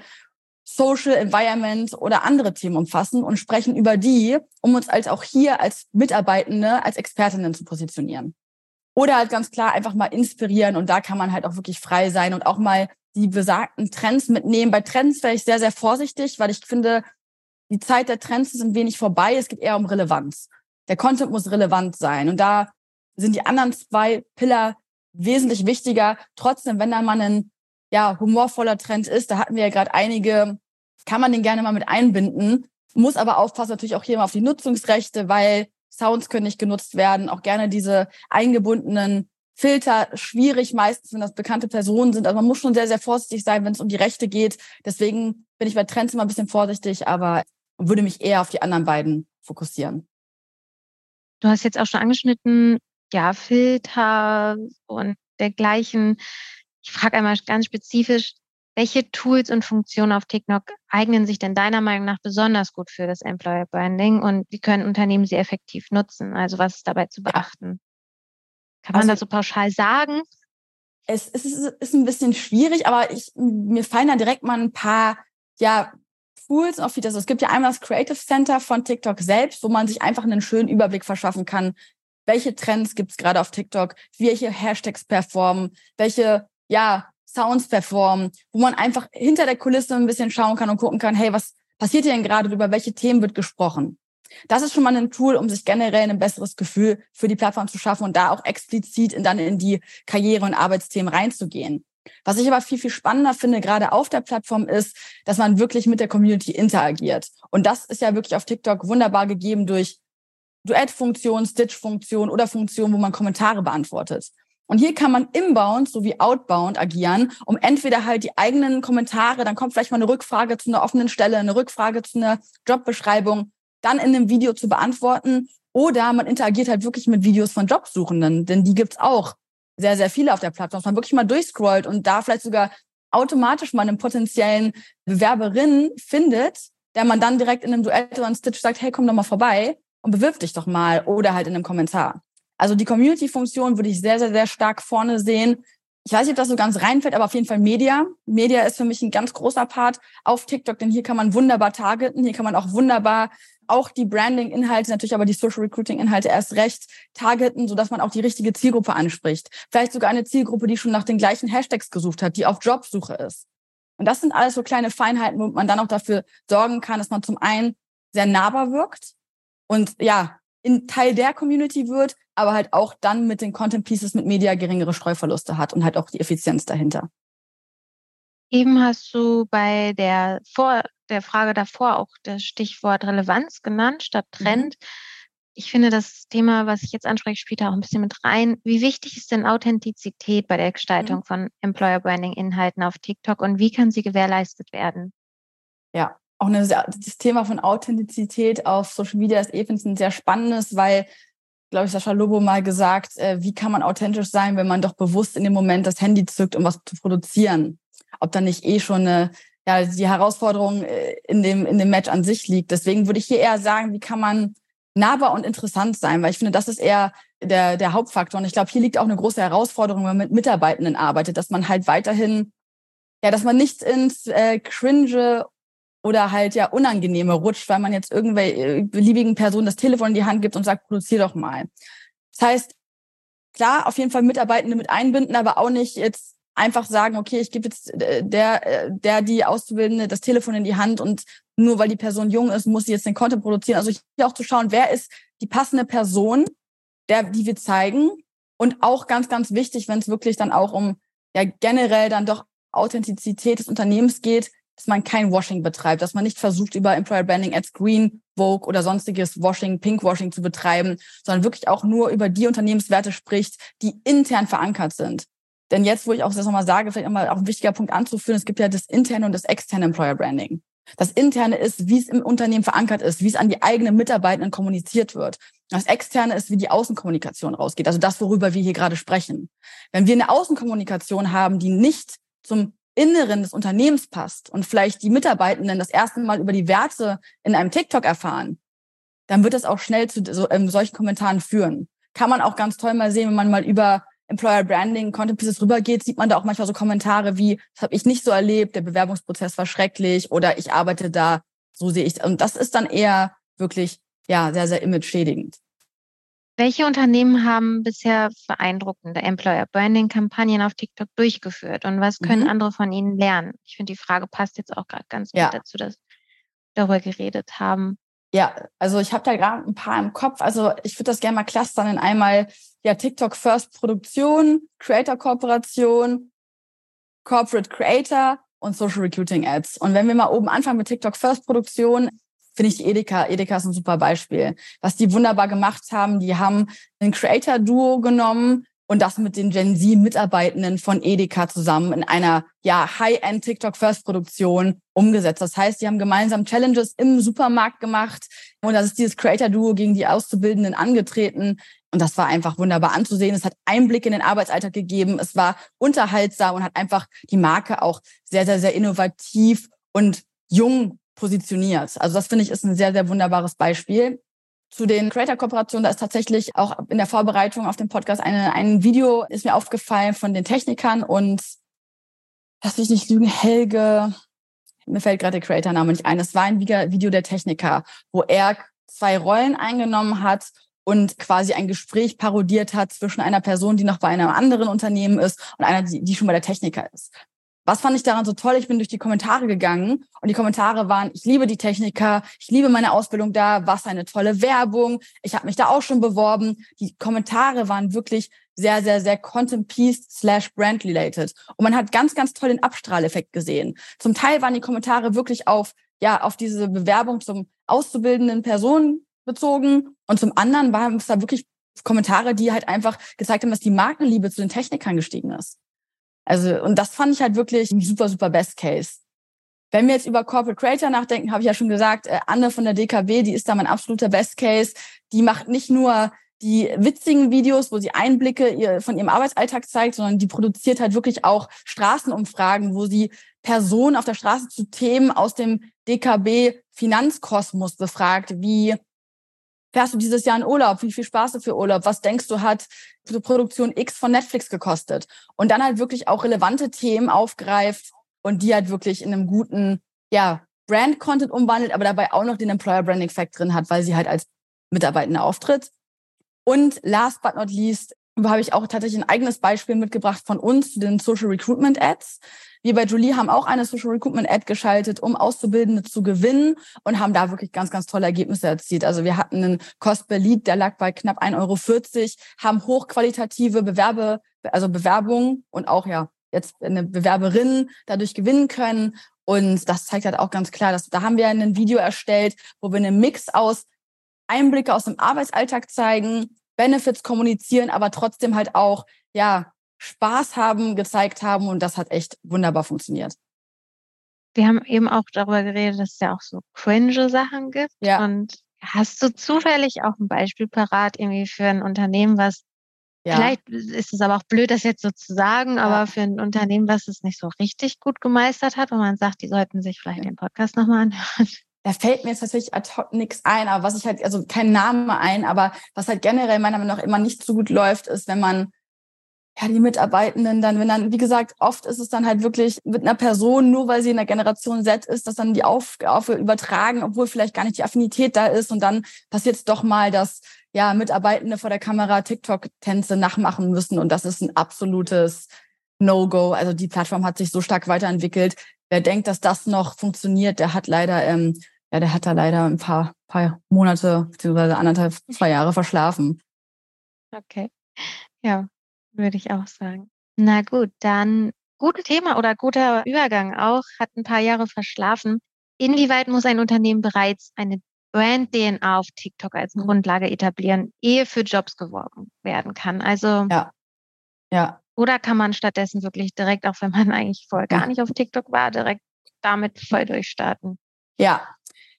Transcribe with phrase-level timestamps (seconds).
[0.64, 5.60] Social Environment oder andere Themen umfassen und sprechen über die, um uns als auch hier
[5.60, 8.34] als Mitarbeitende, als Expertinnen zu positionieren.
[8.94, 12.10] Oder halt ganz klar einfach mal inspirieren und da kann man halt auch wirklich frei
[12.10, 14.70] sein und auch mal die besagten Trends mitnehmen.
[14.70, 17.02] Bei Trends wäre ich sehr, sehr vorsichtig, weil ich finde,
[17.70, 19.36] die Zeit der Trends ist ein wenig vorbei.
[19.36, 20.48] Es geht eher um Relevanz.
[20.88, 22.28] Der Content muss relevant sein.
[22.28, 22.70] Und da
[23.16, 24.76] sind die anderen zwei Pillar
[25.16, 26.18] wesentlich wichtiger.
[26.36, 27.50] Trotzdem, wenn da mal ein
[27.90, 30.58] ja, humorvoller Trend ist, da hatten wir ja gerade einige,
[31.04, 32.66] kann man den gerne mal mit einbinden.
[32.94, 36.96] Muss aber aufpassen natürlich auch hier mal auf die Nutzungsrechte, weil Sounds können nicht genutzt
[36.96, 37.28] werden.
[37.28, 42.26] Auch gerne diese eingebundenen Filter schwierig meistens, wenn das bekannte Personen sind.
[42.26, 44.58] Also man muss schon sehr, sehr vorsichtig sein, wenn es um die Rechte geht.
[44.84, 47.42] Deswegen bin ich bei Trends immer ein bisschen vorsichtig, aber
[47.78, 50.06] würde mich eher auf die anderen beiden fokussieren.
[51.40, 52.78] Du hast jetzt auch schon angeschnitten,
[53.12, 56.16] ja, Filter und dergleichen.
[56.82, 58.34] Ich frage einmal ganz spezifisch,
[58.76, 63.06] welche Tools und Funktionen auf TikTok eignen sich denn deiner Meinung nach besonders gut für
[63.06, 66.36] das Employer Branding und wie können Unternehmen sie effektiv nutzen?
[66.36, 67.80] Also was ist dabei zu beachten?
[68.82, 70.22] Kann man also, das so pauschal sagen?
[71.06, 74.72] Es, es ist, ist ein bisschen schwierig, aber ich, mir fallen da direkt mal ein
[74.72, 75.18] paar
[75.58, 75.92] ja,
[76.46, 77.14] Tools auf das.
[77.14, 80.40] Es gibt ja einmal das Creative Center von TikTok selbst, wo man sich einfach einen
[80.40, 81.74] schönen Überblick verschaffen kann.
[82.26, 83.94] Welche Trends gibt es gerade auf TikTok?
[84.18, 85.76] Welche Hashtags performen?
[85.96, 88.32] Welche, ja, Sounds performen?
[88.52, 91.54] Wo man einfach hinter der Kulisse ein bisschen schauen kann und gucken kann, hey, was
[91.78, 92.52] passiert hier denn gerade?
[92.52, 93.98] Über welche Themen wird gesprochen?
[94.48, 97.68] Das ist schon mal ein Tool, um sich generell ein besseres Gefühl für die Plattform
[97.68, 101.84] zu schaffen und da auch explizit in, dann in die Karriere- und Arbeitsthemen reinzugehen.
[102.24, 105.86] Was ich aber viel, viel spannender finde, gerade auf der Plattform, ist, dass man wirklich
[105.86, 107.28] mit der Community interagiert.
[107.50, 109.98] Und das ist ja wirklich auf TikTok wunderbar gegeben durch
[110.66, 114.30] Duett-Funktion, Stitch-Funktion oder Funktion, wo man Kommentare beantwortet.
[114.66, 119.54] Und hier kann man inbound sowie outbound agieren, um entweder halt die eigenen Kommentare, dann
[119.54, 123.98] kommt vielleicht mal eine Rückfrage zu einer offenen Stelle, eine Rückfrage zu einer Jobbeschreibung, dann
[123.98, 125.48] in einem Video zu beantworten.
[125.72, 129.34] Oder man interagiert halt wirklich mit Videos von Jobsuchenden, denn die gibt's auch
[129.76, 132.70] sehr, sehr viele auf der Plattform, dass man wirklich mal durchscrollt und da vielleicht sogar
[133.10, 134.72] automatisch mal einen potenziellen
[135.04, 139.06] Bewerberin findet, der man dann direkt in einem Duett oder einem Stitch sagt, hey, komm
[139.06, 142.22] doch mal vorbei und bewirb dich doch mal oder halt in einem Kommentar.
[142.58, 145.64] Also die Community-Funktion würde ich sehr, sehr, sehr stark vorne sehen.
[146.04, 148.06] Ich weiß nicht, ob das so ganz reinfällt, aber auf jeden Fall Media.
[148.24, 151.72] Media ist für mich ein ganz großer Part auf TikTok, denn hier kann man wunderbar
[151.72, 153.30] targeten, hier kann man auch wunderbar
[153.66, 158.20] auch die Branding-Inhalte, natürlich aber die Social Recruiting-Inhalte erst recht targeten, sodass man auch die
[158.20, 159.48] richtige Zielgruppe anspricht.
[159.72, 163.14] Vielleicht sogar eine Zielgruppe, die schon nach den gleichen Hashtags gesucht hat, die auf Jobsuche
[163.14, 163.48] ist.
[163.96, 167.10] Und das sind alles so kleine Feinheiten, wo man dann auch dafür sorgen kann, dass
[167.10, 167.74] man zum einen
[168.12, 169.15] sehr nahbar wirkt
[169.68, 174.14] und ja, in Teil der Community wird, aber halt auch dann mit den Content Pieces
[174.14, 177.10] mit Media geringere Streuverluste hat und halt auch die Effizienz dahinter.
[178.50, 184.26] Eben hast du bei der Vor der Frage davor auch das Stichwort Relevanz genannt statt
[184.38, 184.44] mhm.
[184.44, 184.74] Trend.
[184.80, 184.86] Mhm.
[185.54, 188.60] Ich finde das Thema, was ich jetzt anspreche, spielt da auch ein bisschen mit rein.
[188.62, 191.22] Wie wichtig ist denn Authentizität bei der Gestaltung mhm.
[191.22, 195.12] von Employer Branding Inhalten auf TikTok und wie kann sie gewährleistet werden?
[195.94, 200.76] Ja, auch eine, das Thema von Authentizität auf Social Media ist eben ein sehr spannendes,
[200.76, 201.06] weil,
[201.70, 204.92] glaube ich, Sascha Lobo mal gesagt, äh, wie kann man authentisch sein, wenn man doch
[204.92, 207.78] bewusst in dem Moment das Handy zückt, um was zu produzieren?
[208.20, 209.30] Ob da nicht eh schon eine
[209.66, 212.70] ja, die Herausforderung äh, in dem, in dem Match an sich liegt.
[212.70, 214.54] Deswegen würde ich hier eher sagen, wie kann man
[214.94, 218.38] nahbar und interessant sein, weil ich finde, das ist eher der, der Hauptfaktor.
[218.38, 221.50] Und ich glaube, hier liegt auch eine große Herausforderung, wenn man mit Mitarbeitenden arbeitet, dass
[221.50, 222.52] man halt weiterhin,
[223.22, 225.44] ja, dass man nicht ins äh, Cringe
[226.06, 230.14] oder halt ja unangenehme rutscht, weil man jetzt irgendwelche äh, beliebigen Personen das Telefon in
[230.14, 231.64] die Hand gibt und sagt, produzier doch mal.
[232.32, 232.74] Das heißt,
[233.52, 237.50] klar, auf jeden Fall Mitarbeitende mit einbinden, aber auch nicht jetzt einfach sagen, okay, ich
[237.50, 241.24] gebe jetzt äh, der, äh, der, die Auszubildende das Telefon in die Hand und
[241.56, 243.78] nur weil die Person jung ist, muss sie jetzt den Content produzieren.
[243.78, 246.44] Also hier auch zu schauen, wer ist die passende Person,
[247.08, 248.10] der, die wir zeigen.
[248.58, 250.96] Und auch ganz, ganz wichtig, wenn es wirklich dann auch um
[251.34, 256.24] ja generell dann doch Authentizität des Unternehmens geht, dass man kein Washing betreibt, dass man
[256.24, 261.44] nicht versucht, über Employer Branding als Green, Vogue oder sonstiges Washing, Pinkwashing zu betreiben, sondern
[261.44, 265.24] wirklich auch nur über die Unternehmenswerte spricht, die intern verankert sind.
[265.70, 268.36] Denn jetzt, wo ich auch das nochmal sage, vielleicht nochmal auch ein wichtiger Punkt anzuführen,
[268.36, 270.62] es gibt ja das interne und das externe Employer Branding.
[270.96, 274.52] Das interne ist, wie es im Unternehmen verankert ist, wie es an die eigenen Mitarbeitenden
[274.52, 275.38] kommuniziert wird.
[275.68, 279.48] Das externe ist, wie die Außenkommunikation rausgeht, also das, worüber wir hier gerade sprechen.
[279.90, 285.10] Wenn wir eine Außenkommunikation haben, die nicht zum Inneren des Unternehmens passt und vielleicht die
[285.10, 288.58] Mitarbeitenden das erste Mal über die Werte in einem TikTok erfahren,
[289.28, 291.88] dann wird das auch schnell zu so, ähm, solchen Kommentaren führen.
[292.14, 295.60] Kann man auch ganz toll mal sehen, wenn man mal über Employer Branding, Content Pieces
[295.60, 298.74] rübergeht, sieht man da auch manchmal so Kommentare wie, das habe ich nicht so erlebt,
[298.74, 302.24] der Bewerbungsprozess war schrecklich oder ich arbeite da, so sehe ich.
[302.24, 305.58] Und das ist dann eher wirklich, ja, sehr, sehr image-schädigend.
[306.58, 312.48] Welche Unternehmen haben bisher beeindruckende Employer Branding Kampagnen auf TikTok durchgeführt und was können mhm.
[312.48, 313.52] andere von ihnen lernen?
[313.64, 315.50] Ich finde, die Frage passt jetzt auch gerade ganz gut ja.
[315.50, 316.16] dazu, dass wir
[316.74, 317.98] darüber geredet haben.
[318.32, 320.40] Ja, also ich habe da gerade ein paar im Kopf.
[320.40, 322.48] Also ich würde das gerne mal clustern in einmal
[322.82, 326.32] ja TikTok First Produktion, Creator Kooperation,
[327.24, 329.76] Corporate Creator und Social Recruiting Ads.
[329.78, 332.10] Und wenn wir mal oben anfangen mit TikTok First Produktion,
[332.56, 334.56] finde ich Edeka, Edeka ist ein super Beispiel.
[334.80, 336.66] Was die wunderbar gemacht haben, die haben
[336.98, 342.44] ein Creator Duo genommen, und das mit den Gen Z-Mitarbeitenden von Edeka zusammen in einer
[342.62, 345.42] ja, High-End TikTok First Produktion umgesetzt.
[345.42, 348.26] Das heißt, die haben gemeinsam Challenges im Supermarkt gemacht
[348.62, 351.58] und das ist dieses Creator-Duo gegen die Auszubildenden angetreten.
[351.92, 353.34] Und das war einfach wunderbar anzusehen.
[353.34, 355.18] Es hat Einblick in den Arbeitsalltag gegeben.
[355.18, 360.98] Es war unterhaltsam und hat einfach die Marke auch sehr, sehr, sehr innovativ und jung
[361.16, 362.00] positioniert.
[362.00, 364.22] Also das finde ich ist ein sehr, sehr wunderbares Beispiel.
[364.70, 368.82] Zu den Creator-Kooperationen, da ist tatsächlich auch in der Vorbereitung auf den Podcast eine, ein
[368.82, 371.42] Video ist mir aufgefallen von den Technikern und
[372.62, 374.12] lass mich nicht lügen, Helge,
[374.86, 376.18] mir fällt gerade der Creator-Name nicht ein.
[376.18, 380.50] Es war ein Video der Techniker, wo er zwei Rollen eingenommen hat
[380.84, 385.18] und quasi ein Gespräch parodiert hat zwischen einer Person, die noch bei einem anderen Unternehmen
[385.18, 387.12] ist und einer, die, die schon bei der Techniker ist.
[387.66, 388.54] Was fand ich daran so toll?
[388.54, 392.48] Ich bin durch die Kommentare gegangen und die Kommentare waren, ich liebe die Techniker, ich
[392.48, 396.64] liebe meine Ausbildung da, was eine tolle Werbung, ich habe mich da auch schon beworben.
[396.78, 401.34] Die Kommentare waren wirklich sehr, sehr, sehr Content Piece slash Brand related.
[401.56, 403.76] Und man hat ganz, ganz toll den Abstrahleffekt gesehen.
[403.98, 409.96] Zum Teil waren die Kommentare wirklich auf, ja, auf diese Bewerbung zum auszubildenden Personen bezogen
[410.06, 411.46] und zum anderen waren es da wirklich
[411.82, 415.58] Kommentare, die halt einfach gezeigt haben, dass die Markenliebe zu den Technikern gestiegen ist.
[416.26, 418.98] Also, und das fand ich halt wirklich ein super, super Best Case.
[419.70, 422.64] Wenn wir jetzt über Corporate Creator nachdenken, habe ich ja schon gesagt, äh, Anne von
[422.64, 424.74] der DKW, die ist da mein absoluter Best Case.
[425.12, 426.12] Die macht nicht nur
[426.42, 431.24] die witzigen Videos, wo sie Einblicke von ihrem Arbeitsalltag zeigt, sondern die produziert halt wirklich
[431.24, 433.10] auch Straßenumfragen, wo sie
[433.42, 438.74] Personen auf der Straße zu Themen aus dem DKB Finanzkosmos befragt, wie
[439.76, 440.80] fährst du dieses Jahr in Urlaub?
[440.80, 441.84] Wie viel Spaß du für Urlaub?
[441.84, 442.66] Was denkst du, hat
[443.10, 445.06] die Produktion X von Netflix gekostet?
[445.36, 449.82] Und dann halt wirklich auch relevante Themen aufgreift und die halt wirklich in einem guten,
[450.10, 454.26] ja, Brand-Content umwandelt, aber dabei auch noch den Employer-Branding-Fact drin hat, weil sie halt als
[454.70, 455.70] Mitarbeitende auftritt.
[456.44, 460.72] Und last but not least habe ich auch tatsächlich ein eigenes Beispiel mitgebracht von uns
[460.72, 462.20] zu den Social Recruitment Ads.
[462.62, 466.98] Wir bei Julie haben auch eine Social Recruitment Ad geschaltet, um Auszubildende zu gewinnen und
[466.98, 468.84] haben da wirklich ganz, ganz tolle Ergebnisse erzielt.
[468.84, 473.62] Also wir hatten einen Cost per Lead, der lag bei knapp 1,40 Euro, haben hochqualitative
[473.62, 478.96] Bewerbe, also Bewerbungen und auch ja jetzt eine Bewerberin dadurch gewinnen können.
[479.24, 482.70] Und das zeigt halt auch ganz klar, dass da haben wir ein Video erstellt, wo
[482.72, 483.64] wir einen Mix aus
[484.26, 491.22] Einblicke aus dem Arbeitsalltag zeigen, Benefits kommunizieren, aber trotzdem halt auch ja Spaß haben, gezeigt
[491.22, 493.14] haben und das hat echt wunderbar funktioniert.
[494.34, 497.72] Wir haben eben auch darüber geredet, dass es ja auch so cringe Sachen gibt.
[497.80, 498.04] Ja.
[498.04, 502.42] Und hast du zufällig auch ein Beispiel parat irgendwie für ein Unternehmen, was
[503.04, 503.16] ja.
[503.16, 505.64] vielleicht ist es aber auch blöd, das jetzt so zu sagen, ja.
[505.64, 509.22] aber für ein Unternehmen, was es nicht so richtig gut gemeistert hat, wo man sagt,
[509.22, 511.28] die sollten sich vielleicht den Podcast nochmal anhören.
[511.66, 514.52] Da fällt mir jetzt tatsächlich ad hoc nichts ein, aber was ich halt, also kein
[514.52, 518.06] Name ein, aber was halt generell meiner Meinung nach immer nicht so gut läuft, ist,
[518.06, 518.52] wenn man
[519.36, 522.82] ja, die Mitarbeitenden dann, wenn dann, wie gesagt, oft ist es dann halt wirklich mit
[522.82, 526.84] einer Person, nur weil sie in der Generation Z ist, dass dann die Aufgabe übertragen,
[526.84, 530.20] obwohl vielleicht gar nicht die Affinität da ist und dann passiert es doch mal, dass
[530.52, 535.26] ja Mitarbeitende vor der Kamera TikTok-Tänze nachmachen müssen und das ist ein absolutes
[535.80, 536.30] No-Go.
[536.30, 538.36] Also die Plattform hat sich so stark weiterentwickelt.
[538.70, 541.34] Wer denkt, dass das noch funktioniert, der hat leider, ähm,
[541.76, 546.22] ja, der hat da leider ein paar, paar Monate beziehungsweise anderthalb, zwei Jahre verschlafen.
[547.14, 547.50] Okay.
[548.22, 548.48] Ja,
[548.92, 549.90] würde ich auch sagen.
[550.16, 555.18] Na gut, dann gutes Thema oder guter Übergang auch, hat ein paar Jahre verschlafen.
[555.58, 557.60] Inwieweit muss ein Unternehmen bereits eine
[557.92, 559.62] Brand-DNA auf TikTok als mhm.
[559.62, 562.80] Grundlage etablieren, ehe für Jobs geworben werden kann?
[562.80, 563.50] Also ja.
[564.32, 564.60] Ja.
[564.74, 568.32] Oder kann man stattdessen wirklich direkt, auch wenn man eigentlich vorher gar nicht auf TikTok
[568.32, 568.82] war, direkt
[569.20, 570.58] damit voll durchstarten?
[570.98, 571.35] Ja.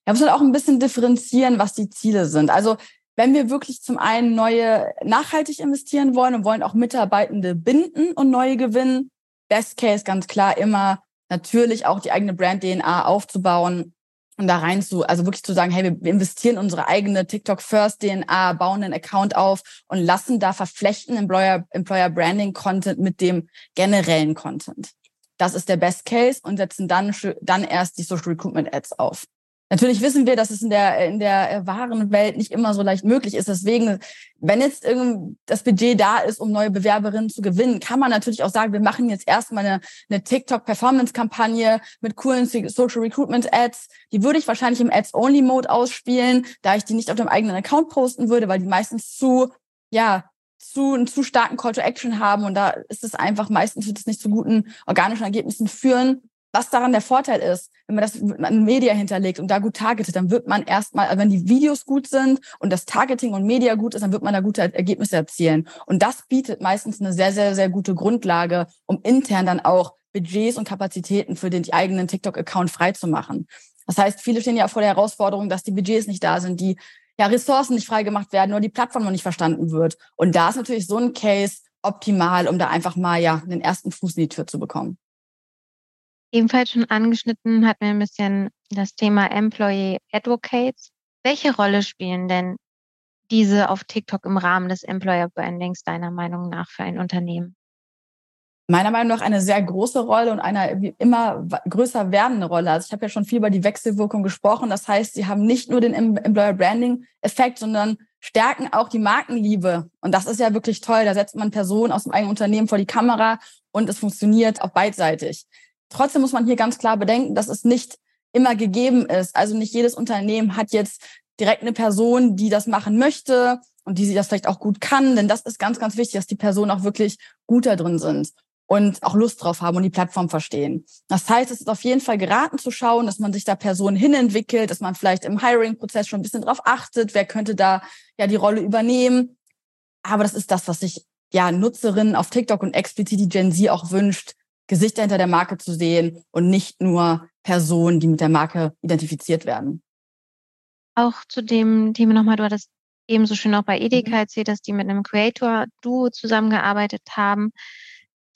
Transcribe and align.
Da 0.08 0.13
muss 0.13 0.22
man 0.22 0.30
auch 0.30 0.39
ein 0.39 0.54
bisschen 0.54 0.80
differenzieren, 0.80 1.60
was 1.60 1.74
die 1.74 1.89
Ziele 1.89 2.28
sind. 2.28 2.50
Also 2.50 2.78
wenn 3.17 3.34
wir 3.34 3.50
wirklich 3.50 3.82
zum 3.82 3.98
einen 3.98 4.36
neue 4.36 4.93
nachhaltig 5.04 5.60
investieren 5.60 6.15
wollen 6.15 6.34
und 6.34 6.46
wollen 6.46 6.63
auch 6.63 6.74
Mitarbeitende 6.74 7.56
binden 7.56 8.13
und 8.13 8.30
neue 8.30 8.56
gewinnen, 8.56 9.12
Best 9.50 9.76
Case 9.76 10.06
ganz 10.06 10.28
klar 10.28 10.58
immer 10.58 11.04
natürlich 11.28 11.86
auch 11.86 12.00
die 12.00 12.13
eigene 12.13 12.34
Brand 12.34 12.63
DNA 12.63 13.04
aufzubauen 13.04 13.93
und 14.38 14.48
da 14.48 14.60
rein 14.60 14.82
zu, 14.82 15.06
also 15.06 15.26
wirklich 15.26 15.43
zu 15.43 15.52
sagen, 15.52 15.72
hey, 15.72 15.84
wir 16.00 16.10
investieren 16.10 16.58
unsere 16.58 16.88
eigene 16.88 17.28
TikTok 17.28 17.62
First 17.62 18.00
DNA, 18.00 18.54
bauen 18.54 18.84
einen 18.84 18.93
Account 18.93 19.36
auf 19.36 19.62
und 19.89 19.98
lassen 19.98 20.39
da 20.39 20.54
verflechten 20.54 21.17
Employer, 21.17 21.65
Employer 21.72 22.10
Branding 22.10 22.54
Content 22.54 22.98
mit 22.98 23.20
dem 23.20 23.50
generellen 23.76 24.36
Content. 24.36 24.91
Das 25.38 25.54
ist 25.54 25.67
der 25.67 25.76
Best 25.76 26.06
Case 26.06 26.39
und 26.43 26.56
setzen 26.56 26.88
dann, 26.88 27.13
dann 27.41 27.65
erst 27.65 27.98
die 27.98 28.04
Social 28.04 28.30
Recruitment 28.30 28.74
Ads 28.74 28.93
auf. 29.00 29.26
Natürlich 29.70 30.02
wissen 30.02 30.26
wir, 30.26 30.38
dass 30.38 30.50
es 30.50 30.62
in 30.62 30.70
der, 30.70 31.06
in 31.06 31.20
der 31.20 31.52
äh, 31.52 31.68
wahren 31.68 32.10
Welt 32.12 32.38
nicht 32.38 32.52
immer 32.52 32.74
so 32.74 32.82
leicht 32.84 33.04
möglich 33.04 33.34
ist. 33.34 33.50
Deswegen, 33.50 34.00
wenn 34.40 34.62
jetzt 34.62 34.86
irgend 34.86 35.38
das 35.46 35.64
Budget 35.64 36.00
da 36.00 36.20
ist, 36.20 36.40
um 36.40 36.52
neue 36.52 36.72
Bewerberinnen 36.72 37.30
zu 37.30 37.42
gewinnen, 37.42 37.82
kann 37.82 38.00
man 38.00 38.10
natürlich 38.10 38.44
auch 38.44 38.50
sagen, 38.50 38.72
wir 38.72 38.80
machen 38.80 39.10
jetzt 39.10 39.28
erstmal 39.28 39.66
eine, 39.66 39.82
eine 40.10 40.24
TikTok-Performance-Kampagne 40.24 41.82
mit 42.00 42.16
coolen 42.16 42.46
Social 42.46 43.02
Recruitment 43.02 43.54
Ads. 43.54 43.90
Die 44.14 44.24
würde 44.24 44.40
ich 44.40 44.48
wahrscheinlich 44.48 44.80
im 44.80 44.92
Ads-Only-Mode 44.92 45.70
ausspielen, 45.70 46.46
da 46.62 46.76
ich 46.76 46.86
die 46.86 46.94
nicht 46.94 47.12
auf 47.12 47.18
dem 47.18 47.28
eigenen 47.28 47.56
Account 47.56 47.90
posten 47.90 48.30
würde, 48.30 48.48
weil 48.48 48.60
die 48.60 48.68
meistens 48.68 49.18
zu, 49.18 49.52
ja, 49.90 50.24
zu, 50.58 50.94
einen 50.94 51.08
zu 51.08 51.24
starken 51.24 51.58
Call 51.58 51.74
to 51.74 51.82
Action 51.82 52.20
haben 52.20 52.44
und 52.44 52.56
da 52.56 52.70
ist 52.90 53.04
es 53.04 53.16
einfach 53.16 53.50
meistens 53.50 53.86
wird 53.86 54.00
es 54.00 54.08
nicht 54.08 54.20
zu 54.20 54.30
guten 54.30 54.74
organischen 54.86 55.24
Ergebnissen 55.24 55.68
führen. 55.68 56.27
Was 56.52 56.70
daran 56.70 56.92
der 56.92 57.02
Vorteil 57.02 57.40
ist, 57.40 57.72
wenn 57.88 57.96
man 57.96 58.02
das 58.02 58.16
in 58.16 58.64
Media 58.64 58.94
hinterlegt 58.94 59.40
und 59.40 59.50
da 59.50 59.60
gut 59.60 59.76
targetet, 59.76 60.16
dann 60.16 60.32
wird 60.32 60.48
man 60.48 60.64
erstmal, 60.64 61.08
also 61.08 61.20
wenn 61.20 61.30
die 61.30 61.48
Videos 61.48 61.86
gut 61.86 62.08
sind 62.08 62.40
und 62.60 62.72
das 62.72 62.86
Targeting 62.86 63.34
und 63.34 63.46
Media 63.46 63.76
gut 63.76 63.96
ist, 63.96 64.02
dann 64.02 64.12
wird 64.12 64.24
man 64.24 64.34
da 64.34 64.40
gute 64.40 64.62
Ergebnisse 64.62 65.16
erzielen. 65.18 65.68
Und 65.86 66.02
das 66.02 66.24
bietet 66.28 66.62
meistens 66.62 67.00
eine 67.00 67.14
sehr, 67.14 67.32
sehr, 67.32 67.56
sehr 67.56 67.70
gute 67.70 67.96
Grundlage, 67.96 68.68
um 68.86 69.00
intern 69.04 69.46
dann 69.46 69.60
auch 69.60 69.94
Budgets 70.14 70.58
und 70.58 70.68
Kapazitäten 70.68 71.36
für 71.36 71.50
den 71.50 71.72
eigenen 71.72 72.08
TikTok-Account 72.08 72.72
freizumachen. 72.72 73.48
Das 73.86 73.98
heißt, 73.98 74.22
viele 74.22 74.42
stehen 74.42 74.58
ja 74.58 74.68
vor 74.68 74.82
der 74.82 74.96
Herausforderung, 74.96 75.50
dass 75.50 75.64
die 75.64 75.72
Budgets 75.72 76.08
nicht 76.08 76.24
da 76.24 76.42
sind, 76.42 76.60
die 76.60 76.78
ja, 77.20 77.28
Ressourcen 77.28 77.76
nicht 77.76 77.88
freigemacht 77.88 78.32
werden 78.34 78.52
oder 78.52 78.62
die 78.62 78.70
Plattform 78.70 79.04
noch 79.04 79.12
nicht 79.12 79.24
verstanden 79.24 79.72
wird. 79.72 79.98
Und 80.16 80.36
da 80.36 80.50
ist 80.50 80.56
natürlich 80.56 80.88
so 80.88 80.98
ein 80.98 81.14
Case 81.14 81.60
optimal, 81.82 82.48
um 82.48 82.60
da 82.60 82.68
einfach 82.68 82.96
mal 82.96 83.22
ja 83.22 83.42
den 83.46 83.62
ersten 83.62 83.92
Fuß 83.92 84.18
in 84.18 84.24
die 84.24 84.30
Tür 84.30 84.46
zu 84.46 84.60
bekommen. 84.60 84.98
Ebenfalls 86.32 86.72
schon 86.72 86.86
angeschnitten 86.86 87.68
hat 87.68 87.80
mir 87.82 87.90
ein 87.90 88.00
bisschen 88.00 88.50
das 88.70 88.96
Thema 88.96 89.32
Employee 89.32 90.00
Advocates. 90.12 90.92
Welche 91.24 91.56
Rolle 91.56 91.84
spielen 91.84 92.28
denn 92.28 92.58
diese 93.32 93.70
auf 93.70 93.84
TikTok 93.84 94.26
im 94.26 94.38
Rahmen 94.38 94.70
des 94.70 94.84
Employer 94.84 95.30
Brandings 95.30 95.84
deiner 95.84 96.12
Meinung 96.12 96.50
nach 96.50 96.70
für 96.70 96.84
ein 96.84 97.00
Unternehmen? 97.00 97.56
meiner 98.68 98.92
Meinung 98.92 99.08
nach 99.18 99.22
eine 99.22 99.42
sehr 99.42 99.62
große 99.62 100.02
Rolle 100.02 100.32
und 100.32 100.40
eine 100.40 100.94
immer 100.98 101.48
größer 101.70 102.12
werdende 102.12 102.48
Rolle. 102.48 102.72
Also 102.72 102.88
ich 102.88 102.92
habe 102.92 103.06
ja 103.06 103.10
schon 103.10 103.24
viel 103.24 103.38
über 103.38 103.50
die 103.50 103.63
Wechselwirkung 103.63 104.24
gesprochen. 104.24 104.70
Das 104.70 104.88
heißt, 104.88 105.13
sie 105.13 105.26
haben 105.26 105.46
nicht 105.46 105.72
nur 105.72 105.80
den 105.80 105.94
Employer 105.94 106.54
Branding 106.54 107.06
Effekt, 107.22 107.60
sondern 107.60 107.98
stärken 108.20 108.74
auch 108.74 108.90
die 108.90 109.00
Markenliebe. 109.00 109.90
Und 110.02 110.12
das 110.13 110.26
ist 110.26 110.40
ja 110.42 110.54
wirklich 110.54 110.82
toll. 110.82 111.06
Da 111.06 111.13
setzt 111.13 111.36
man 111.36 111.52
Personen 111.52 111.94
aus 111.94 112.04
dem 112.04 112.12
eigenen 112.12 112.32
Unternehmen 112.32 112.68
vor 112.68 112.78
die 112.78 112.86
Kamera 112.86 113.40
und 113.72 113.88
es 113.90 114.00
funktioniert 114.00 114.62
auch 114.62 114.72
beidseitig. 114.72 115.46
Trotzdem 115.89 116.21
muss 116.21 116.34
man 116.34 116.45
hier 116.45 116.56
ganz 116.56 116.78
klar 116.78 116.97
bedenken, 116.97 117.36
dass 117.36 117.47
es 117.47 117.63
nicht 117.63 117.97
immer 118.34 118.56
gegeben 118.56 119.06
ist. 119.06 119.36
Also 119.36 119.56
nicht 119.56 119.73
jedes 119.73 119.93
Unternehmen 119.93 120.56
hat 120.56 120.71
jetzt 120.71 121.02
direkt 121.39 121.62
eine 121.62 121.73
Person, 121.73 122.36
die 122.36 122.50
das 122.50 122.67
machen 122.67 122.97
möchte 122.97 123.60
und 123.84 123.97
die 123.97 124.06
sie 124.06 124.15
das 124.15 124.28
vielleicht 124.28 124.47
auch 124.47 124.60
gut 124.60 124.82
kann. 124.82 125.15
Denn 125.15 125.28
das 125.28 125.41
ist 125.41 125.60
ganz, 125.60 125.80
ganz 125.80 125.97
wichtig, 125.97 126.15
dass 126.15 126.28
die 126.28 126.36
Personen 126.36 126.71
auch 126.71 126.84
wirklich 126.84 127.17
gut 127.45 127.65
da 127.65 127.76
drin 127.76 128.00
sind 128.00 128.32
und 128.67 129.02
auch 129.02 129.15
Lust 129.15 129.41
drauf 129.41 129.62
haben 129.62 129.78
und 129.78 129.84
die 129.84 129.89
Plattform 129.89 130.30
verstehen. 130.30 130.86
Das 131.08 131.30
heißt, 131.30 131.52
es 131.52 131.62
ist 131.62 131.69
auf 131.69 131.84
jeden 131.84 132.02
Fall 132.02 132.17
geraten 132.17 132.58
zu 132.58 132.69
schauen, 132.69 133.06
dass 133.06 133.17
man 133.17 133.32
sich 133.32 133.45
da 133.45 133.56
Personen 133.56 133.95
hinentwickelt, 133.95 134.69
dass 134.69 134.82
man 134.82 134.93
vielleicht 134.93 135.23
im 135.23 135.39
Hiring-Prozess 135.39 136.08
schon 136.08 136.19
ein 136.19 136.23
bisschen 136.23 136.41
drauf 136.41 136.60
achtet, 136.65 137.13
wer 137.13 137.26
könnte 137.26 137.56
da 137.56 137.82
ja 138.19 138.28
die 138.28 138.36
Rolle 138.36 138.62
übernehmen. 138.62 139.38
Aber 140.04 140.23
das 140.23 140.34
ist 140.34 140.52
das, 140.52 140.67
was 140.67 140.82
sich 140.82 141.06
ja 141.34 141.52
Nutzerinnen 141.52 142.15
auf 142.15 142.30
TikTok 142.30 142.62
und 142.62 142.73
explizit 142.73 143.19
die 143.19 143.30
Gen 143.30 143.52
Z 143.52 143.69
auch 143.69 143.91
wünscht, 143.91 144.34
Gesichter 144.68 145.02
hinter 145.02 145.18
der 145.18 145.28
Marke 145.28 145.58
zu 145.58 145.74
sehen 145.74 146.24
und 146.32 146.50
nicht 146.50 146.82
nur 146.82 147.28
Personen, 147.44 148.00
die 148.00 148.08
mit 148.08 148.20
der 148.20 148.30
Marke 148.30 148.74
identifiziert 148.82 149.46
werden. 149.46 149.82
Auch 150.96 151.24
zu 151.30 151.42
dem 151.42 151.94
Thema 151.94 152.14
nochmal, 152.14 152.36
du 152.36 152.44
hattest 152.44 152.70
ebenso 153.08 153.36
schön 153.36 153.56
auch 153.56 153.64
bei 153.64 153.80
Edeka 153.80 154.10
mhm. 154.10 154.16
erzählt, 154.16 154.48
dass 154.48 154.62
die 154.62 154.74
mit 154.74 154.90
einem 154.90 155.04
Creator-Duo 155.04 156.10
zusammengearbeitet 156.10 157.04
haben. 157.12 157.52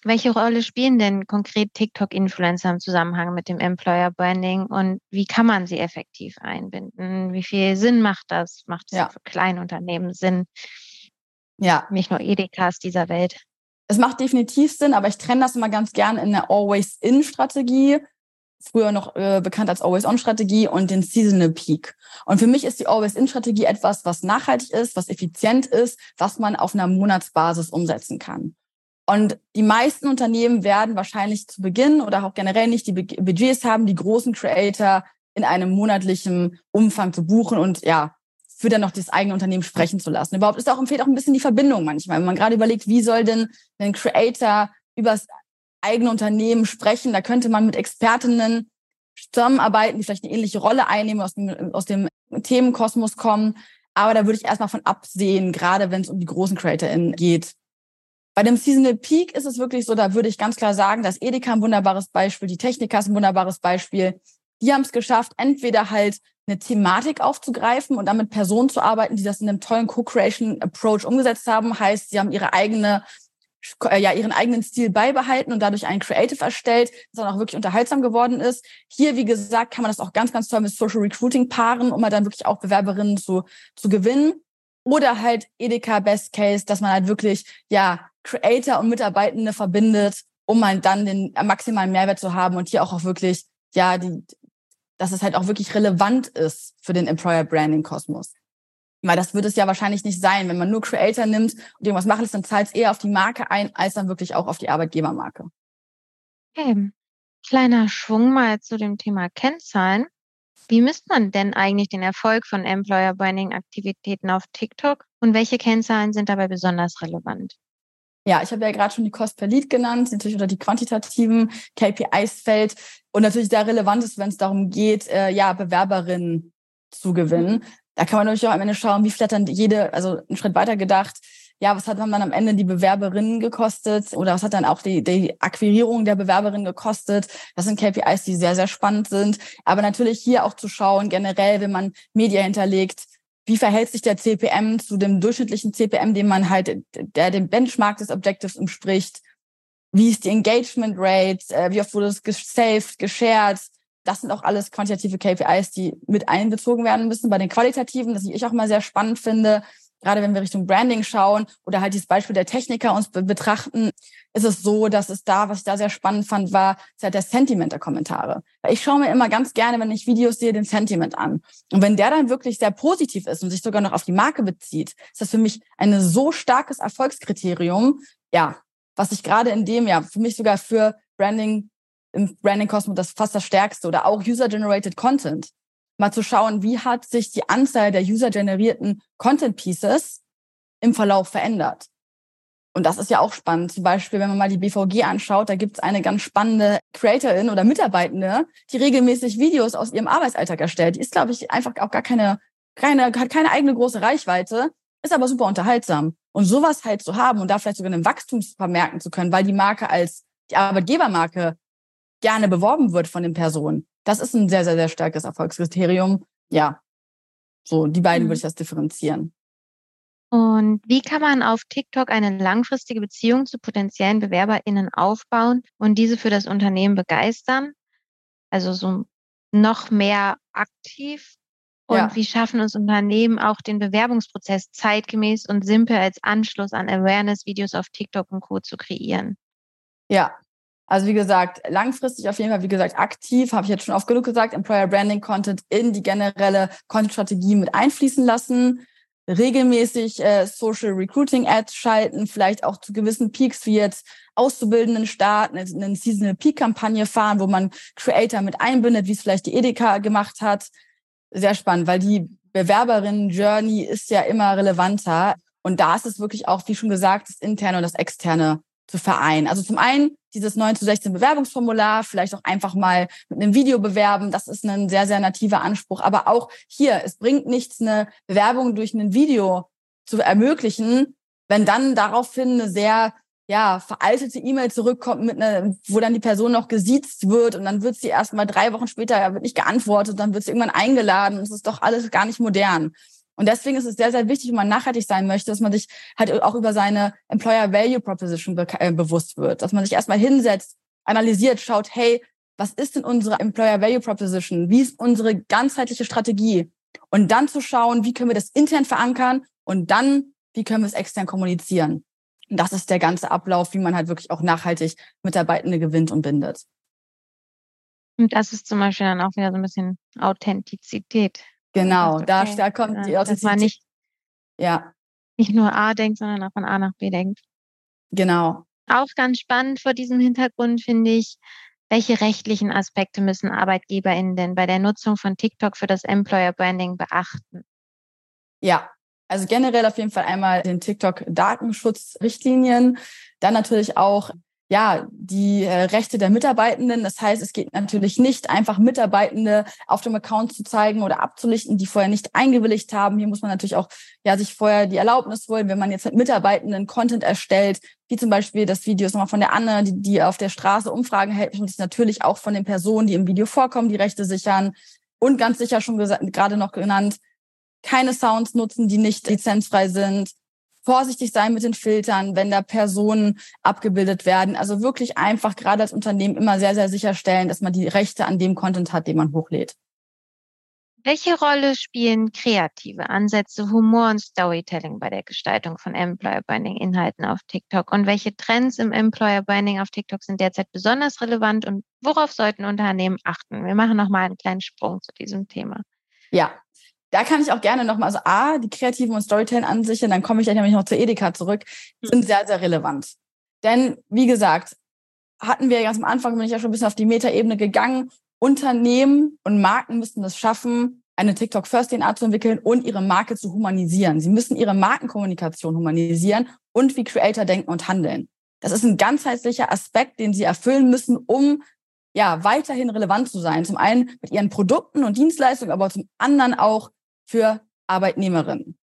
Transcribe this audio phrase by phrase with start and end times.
[0.04, 5.46] Welche Rolle spielen denn konkret TikTok-Influencer im Zusammenhang mit dem Employer Branding und wie kann
[5.46, 7.34] man sie effektiv einbinden?
[7.34, 8.64] Wie viel Sinn macht das?
[8.66, 9.10] Macht es ja.
[9.10, 10.46] für Kleinunternehmen Sinn?
[11.58, 11.88] Ja.
[11.92, 13.38] Nicht nur Edekas dieser Welt.
[13.92, 18.00] Es macht definitiv Sinn, aber ich trenne das immer ganz gern in der Always-In-Strategie,
[18.62, 21.98] früher noch äh, bekannt als Always-On-Strategie und den Seasonal Peak.
[22.26, 26.56] Und für mich ist die Always-In-Strategie etwas, was nachhaltig ist, was effizient ist, was man
[26.56, 28.56] auf einer Monatsbasis umsetzen kann.
[29.06, 33.88] Und die meisten Unternehmen werden wahrscheinlich zu Beginn oder auch generell nicht die Budgets haben,
[33.88, 38.16] die großen Creator in einem monatlichen Umfang zu buchen und ja,
[38.62, 40.36] für dann noch das eigene Unternehmen sprechen zu lassen.
[40.36, 42.20] Überhaupt ist auch, fehlt auch ein bisschen die Verbindung manchmal.
[42.20, 43.48] Wenn man gerade überlegt, wie soll denn
[43.80, 45.26] ein Creator über das
[45.82, 48.70] eigene Unternehmen sprechen, da könnte man mit Expertinnen
[49.34, 52.08] zusammenarbeiten, die vielleicht eine ähnliche Rolle einnehmen, aus dem, aus dem
[52.44, 53.58] Themenkosmos kommen.
[53.96, 57.54] Aber da würde ich erstmal von absehen, gerade wenn es um die großen CreatorInnen geht.
[58.36, 61.20] Bei dem Seasonal Peak ist es wirklich so, da würde ich ganz klar sagen, dass
[61.20, 64.22] Edeka ein wunderbares Beispiel, die Techniker ist ein wunderbares Beispiel.
[64.62, 69.24] Die haben es geschafft, entweder halt eine Thematik aufzugreifen und damit Personen zu arbeiten, die
[69.24, 71.80] das in einem tollen Co-Creation Approach umgesetzt haben.
[71.80, 73.04] Heißt, sie haben ihre eigene
[73.90, 77.56] äh, ja ihren eigenen Stil beibehalten und dadurch ein Creative erstellt, das dann auch wirklich
[77.56, 78.66] unterhaltsam geworden ist.
[78.88, 82.04] Hier, wie gesagt, kann man das auch ganz, ganz toll mit Social Recruiting paaren, um
[82.04, 83.44] halt dann wirklich auch Bewerberinnen zu,
[83.76, 84.34] zu gewinnen.
[84.84, 90.66] Oder halt Edeka Best Case, dass man halt wirklich, ja, Creator und Mitarbeitende verbindet, um
[90.66, 93.46] halt dann den maximalen Mehrwert zu haben und hier auch, auch wirklich,
[93.76, 94.24] ja, die,
[95.02, 98.36] dass es halt auch wirklich relevant ist für den Employer Branding Kosmos.
[99.02, 100.48] Weil das wird es ja wahrscheinlich nicht sein.
[100.48, 103.10] Wenn man nur Creator nimmt und irgendwas machen lässt, dann zahlt es eher auf die
[103.10, 105.46] Marke ein, als dann wirklich auch auf die Arbeitgebermarke.
[106.56, 106.92] Okay.
[107.48, 110.06] Kleiner Schwung mal zu dem Thema Kennzahlen.
[110.68, 115.58] Wie misst man denn eigentlich den Erfolg von Employer Branding Aktivitäten auf TikTok und welche
[115.58, 117.56] Kennzahlen sind dabei besonders relevant?
[118.26, 120.60] Ja, ich habe ja gerade schon die Cost per Lead genannt, die natürlich unter die
[120.60, 122.76] quantitativen KPIs fällt
[123.12, 126.54] und natürlich sehr relevant ist, wenn es darum geht, äh, ja, Bewerberinnen
[126.92, 127.56] zu gewinnen.
[127.56, 127.64] Mhm.
[127.96, 130.38] Da kann man natürlich auch am Ende schauen, wie viel hat dann jede, also einen
[130.38, 131.18] Schritt weiter gedacht,
[131.60, 135.04] ja, was hat dann am Ende die Bewerberinnen gekostet oder was hat dann auch die,
[135.04, 137.28] die Akquirierung der Bewerberinnen gekostet?
[137.56, 139.38] Das sind KPIs, die sehr, sehr spannend sind.
[139.64, 143.04] Aber natürlich hier auch zu schauen, generell, wenn man Media hinterlegt,
[143.52, 147.98] wie verhält sich der CPM zu dem durchschnittlichen CPM, den man halt, der dem Benchmark
[147.98, 149.22] des Objectives entspricht?
[149.92, 151.54] Wie ist die Engagement Rate?
[151.54, 153.60] Äh, wie oft wurde es gesaved, geshared?
[154.06, 157.30] Das sind auch alles quantitative KPIs, die mit einbezogen werden müssen.
[157.30, 159.64] Bei den qualitativen, das ich auch mal sehr spannend finde,
[160.02, 163.92] gerade wenn wir Richtung Branding schauen oder halt dieses Beispiel der Techniker uns betrachten,
[164.34, 167.14] ist es so, dass es da, was ich da sehr spannend fand, war ist halt
[167.14, 168.44] der Sentiment der Kommentare.
[168.62, 171.42] Weil ich schaue mir immer ganz gerne, wenn ich Videos sehe, den Sentiment an.
[171.72, 174.44] Und wenn der dann wirklich sehr positiv ist und sich sogar noch auf die Marke
[174.44, 178.00] bezieht, ist das für mich ein so starkes Erfolgskriterium,
[178.34, 178.58] ja,
[178.96, 181.70] was ich gerade in dem, ja, für mich sogar für Branding
[182.14, 185.50] im Branding Cosmos das fast das stärkste oder auch User-Generated Content
[185.98, 190.22] mal zu schauen, wie hat sich die Anzahl der user-generierten Content Pieces
[190.82, 191.88] im Verlauf verändert.
[192.74, 193.74] Und das ist ja auch spannend.
[193.74, 197.50] Zum Beispiel, wenn man mal die BVG anschaut, da gibt es eine ganz spannende Creatorin
[197.50, 200.96] oder Mitarbeitende, die regelmäßig Videos aus ihrem Arbeitsalltag erstellt.
[200.96, 202.40] Die ist, glaube ich, einfach auch gar keine,
[202.76, 204.72] keine, hat keine eigene große Reichweite,
[205.04, 206.16] ist aber super unterhaltsam.
[206.32, 209.44] Und sowas halt zu haben und da vielleicht sogar einen Wachstum vermerken zu können, weil
[209.44, 211.58] die Marke als die Arbeitgebermarke
[212.22, 213.86] gerne beworben wird von den Personen.
[214.04, 216.26] Das ist ein sehr, sehr, sehr starkes Erfolgskriterium.
[216.50, 216.82] Ja,
[217.64, 218.30] so die beiden mhm.
[218.30, 219.34] würde ich das differenzieren.
[220.30, 226.18] Und wie kann man auf TikTok eine langfristige Beziehung zu potenziellen BewerberInnen aufbauen und diese
[226.18, 227.74] für das Unternehmen begeistern?
[228.50, 229.06] Also so
[229.52, 231.36] noch mehr aktiv.
[231.86, 232.16] Und ja.
[232.16, 237.90] wie schaffen uns Unternehmen auch den Bewerbungsprozess zeitgemäß und simpel als Anschluss an Awareness-Videos auf
[237.90, 238.62] TikTok und Co.
[238.62, 239.36] zu kreieren?
[240.10, 240.34] Ja,
[240.92, 244.08] also wie gesagt, langfristig auf jeden Fall, wie gesagt, aktiv, habe ich jetzt schon oft
[244.08, 248.86] genug gesagt, Employer Branding Content in die generelle Content-Strategie mit einfließen lassen
[249.26, 255.58] regelmäßig äh, Social Recruiting Ads schalten, vielleicht auch zu gewissen Peaks wie jetzt Auszubildenden starten,
[255.58, 260.00] eine Seasonal Peak Kampagne fahren, wo man Creator mit einbindet, wie es vielleicht die Edeka
[260.00, 260.68] gemacht hat.
[261.30, 265.36] Sehr spannend, weil die Bewerberinnen Journey ist ja immer relevanter.
[265.62, 268.60] Und da ist es wirklich auch, wie schon gesagt, das interne und das externe
[268.92, 269.48] zu vereinen.
[269.48, 273.80] Also zum einen dieses 9 zu 16 Bewerbungsformular, vielleicht auch einfach mal mit einem Video
[273.80, 274.32] bewerben.
[274.32, 276.02] Das ist ein sehr, sehr nativer Anspruch.
[276.02, 279.70] Aber auch hier, es bringt nichts, eine Bewerbung durch ein Video
[280.06, 281.16] zu ermöglichen,
[281.48, 283.14] wenn dann daraufhin eine sehr
[283.48, 287.82] ja, veraltete E-Mail zurückkommt, mit einer, wo dann die Person noch gesiezt wird und dann
[287.82, 291.40] wird sie erst mal drei Wochen später wird nicht geantwortet, dann wird sie irgendwann eingeladen.
[291.40, 292.94] Es ist doch alles gar nicht modern.
[293.36, 295.88] Und deswegen ist es sehr, sehr wichtig, wenn man nachhaltig sein möchte, dass man sich
[296.18, 300.20] halt auch über seine Employer Value Proposition be äh, bewusst wird, dass man sich erstmal
[300.20, 302.24] hinsetzt, analysiert, schaut, hey,
[302.58, 304.70] was ist denn unsere Employer Value Proposition?
[304.70, 306.72] Wie ist unsere ganzheitliche Strategie?
[307.10, 310.88] Und dann zu schauen, wie können wir das intern verankern und dann, wie können wir
[310.88, 312.06] es extern kommunizieren?
[312.50, 316.22] Und das ist der ganze Ablauf, wie man halt wirklich auch nachhaltig Mitarbeitende gewinnt und
[316.22, 316.66] bindet.
[318.18, 321.44] Und das ist zum Beispiel dann auch wieder so ein bisschen Authentizität.
[321.74, 322.26] Genau, okay.
[322.26, 323.44] da, da kommt ja, die Authentizität.
[323.44, 323.82] Dass man nicht,
[324.60, 324.94] ja.
[325.38, 327.40] nicht nur A denkt, sondern auch von A nach B denkt.
[328.12, 328.66] Genau.
[328.88, 331.38] Auch ganz spannend vor diesem Hintergrund finde ich,
[331.90, 336.98] welche rechtlichen Aspekte müssen ArbeitgeberInnen denn bei der Nutzung von TikTok für das Employer Branding
[336.98, 337.64] beachten?
[338.62, 338.90] Ja,
[339.28, 342.98] also generell auf jeden Fall einmal den TikTok-Datenschutzrichtlinien,
[343.40, 344.32] dann natürlich auch
[344.72, 347.04] ja, die äh, Rechte der Mitarbeitenden.
[347.04, 351.78] Das heißt, es geht natürlich nicht einfach Mitarbeitende auf dem Account zu zeigen oder abzulichten,
[351.78, 353.18] die vorher nicht eingewilligt haben.
[353.18, 353.90] Hier muss man natürlich auch
[354.24, 358.30] ja sich vorher die Erlaubnis holen, wenn man jetzt mit Mitarbeitenden Content erstellt, wie zum
[358.30, 361.60] Beispiel das Video ist nochmal von der Anne, die, die auf der Straße Umfragen hält,
[361.60, 364.72] und das natürlich auch von den Personen, die im Video vorkommen, die Rechte sichern.
[365.20, 367.18] Und ganz sicher schon gerade noch genannt,
[367.84, 370.32] keine Sounds nutzen, die nicht lizenzfrei sind
[370.84, 374.56] vorsichtig sein mit den Filtern, wenn da Personen abgebildet werden.
[374.56, 378.40] Also wirklich einfach gerade als Unternehmen immer sehr, sehr sicherstellen, dass man die Rechte an
[378.40, 379.76] dem Content hat, den man hochlädt.
[381.04, 387.26] Welche Rolle spielen kreative Ansätze, Humor und Storytelling bei der Gestaltung von Employer Branding Inhalten
[387.26, 387.92] auf TikTok?
[387.92, 392.66] Und welche Trends im Employer Branding auf TikTok sind derzeit besonders relevant und worauf sollten
[392.66, 393.66] Unternehmen achten?
[393.66, 395.82] Wir machen nochmal einen kleinen Sprung zu diesem Thema.
[396.30, 396.54] Ja,
[397.12, 400.46] da kann ich auch gerne nochmal, also A, die kreativen und Storytelling-Ansichten, dann komme ich
[400.46, 401.64] gleich nämlich noch zur Edeka zurück,
[402.02, 402.10] hm.
[402.10, 403.14] sind sehr, sehr relevant.
[403.64, 404.76] Denn, wie gesagt,
[405.40, 408.10] hatten wir ganz am Anfang, bin ich ja schon ein bisschen auf die Metaebene gegangen.
[408.40, 413.36] Unternehmen und Marken müssen es schaffen, eine TikTok First DNA zu entwickeln und ihre Marke
[413.36, 414.20] zu humanisieren.
[414.20, 418.30] Sie müssen ihre Markenkommunikation humanisieren und wie Creator denken und handeln.
[418.62, 421.64] Das ist ein ganzheitlicher Aspekt, den sie erfüllen müssen, um
[422.14, 423.66] ja weiterhin relevant zu sein.
[423.66, 426.92] Zum einen mit ihren Produkten und Dienstleistungen, aber zum anderen auch
[427.32, 428.78] für Arbeitnehmerinnen.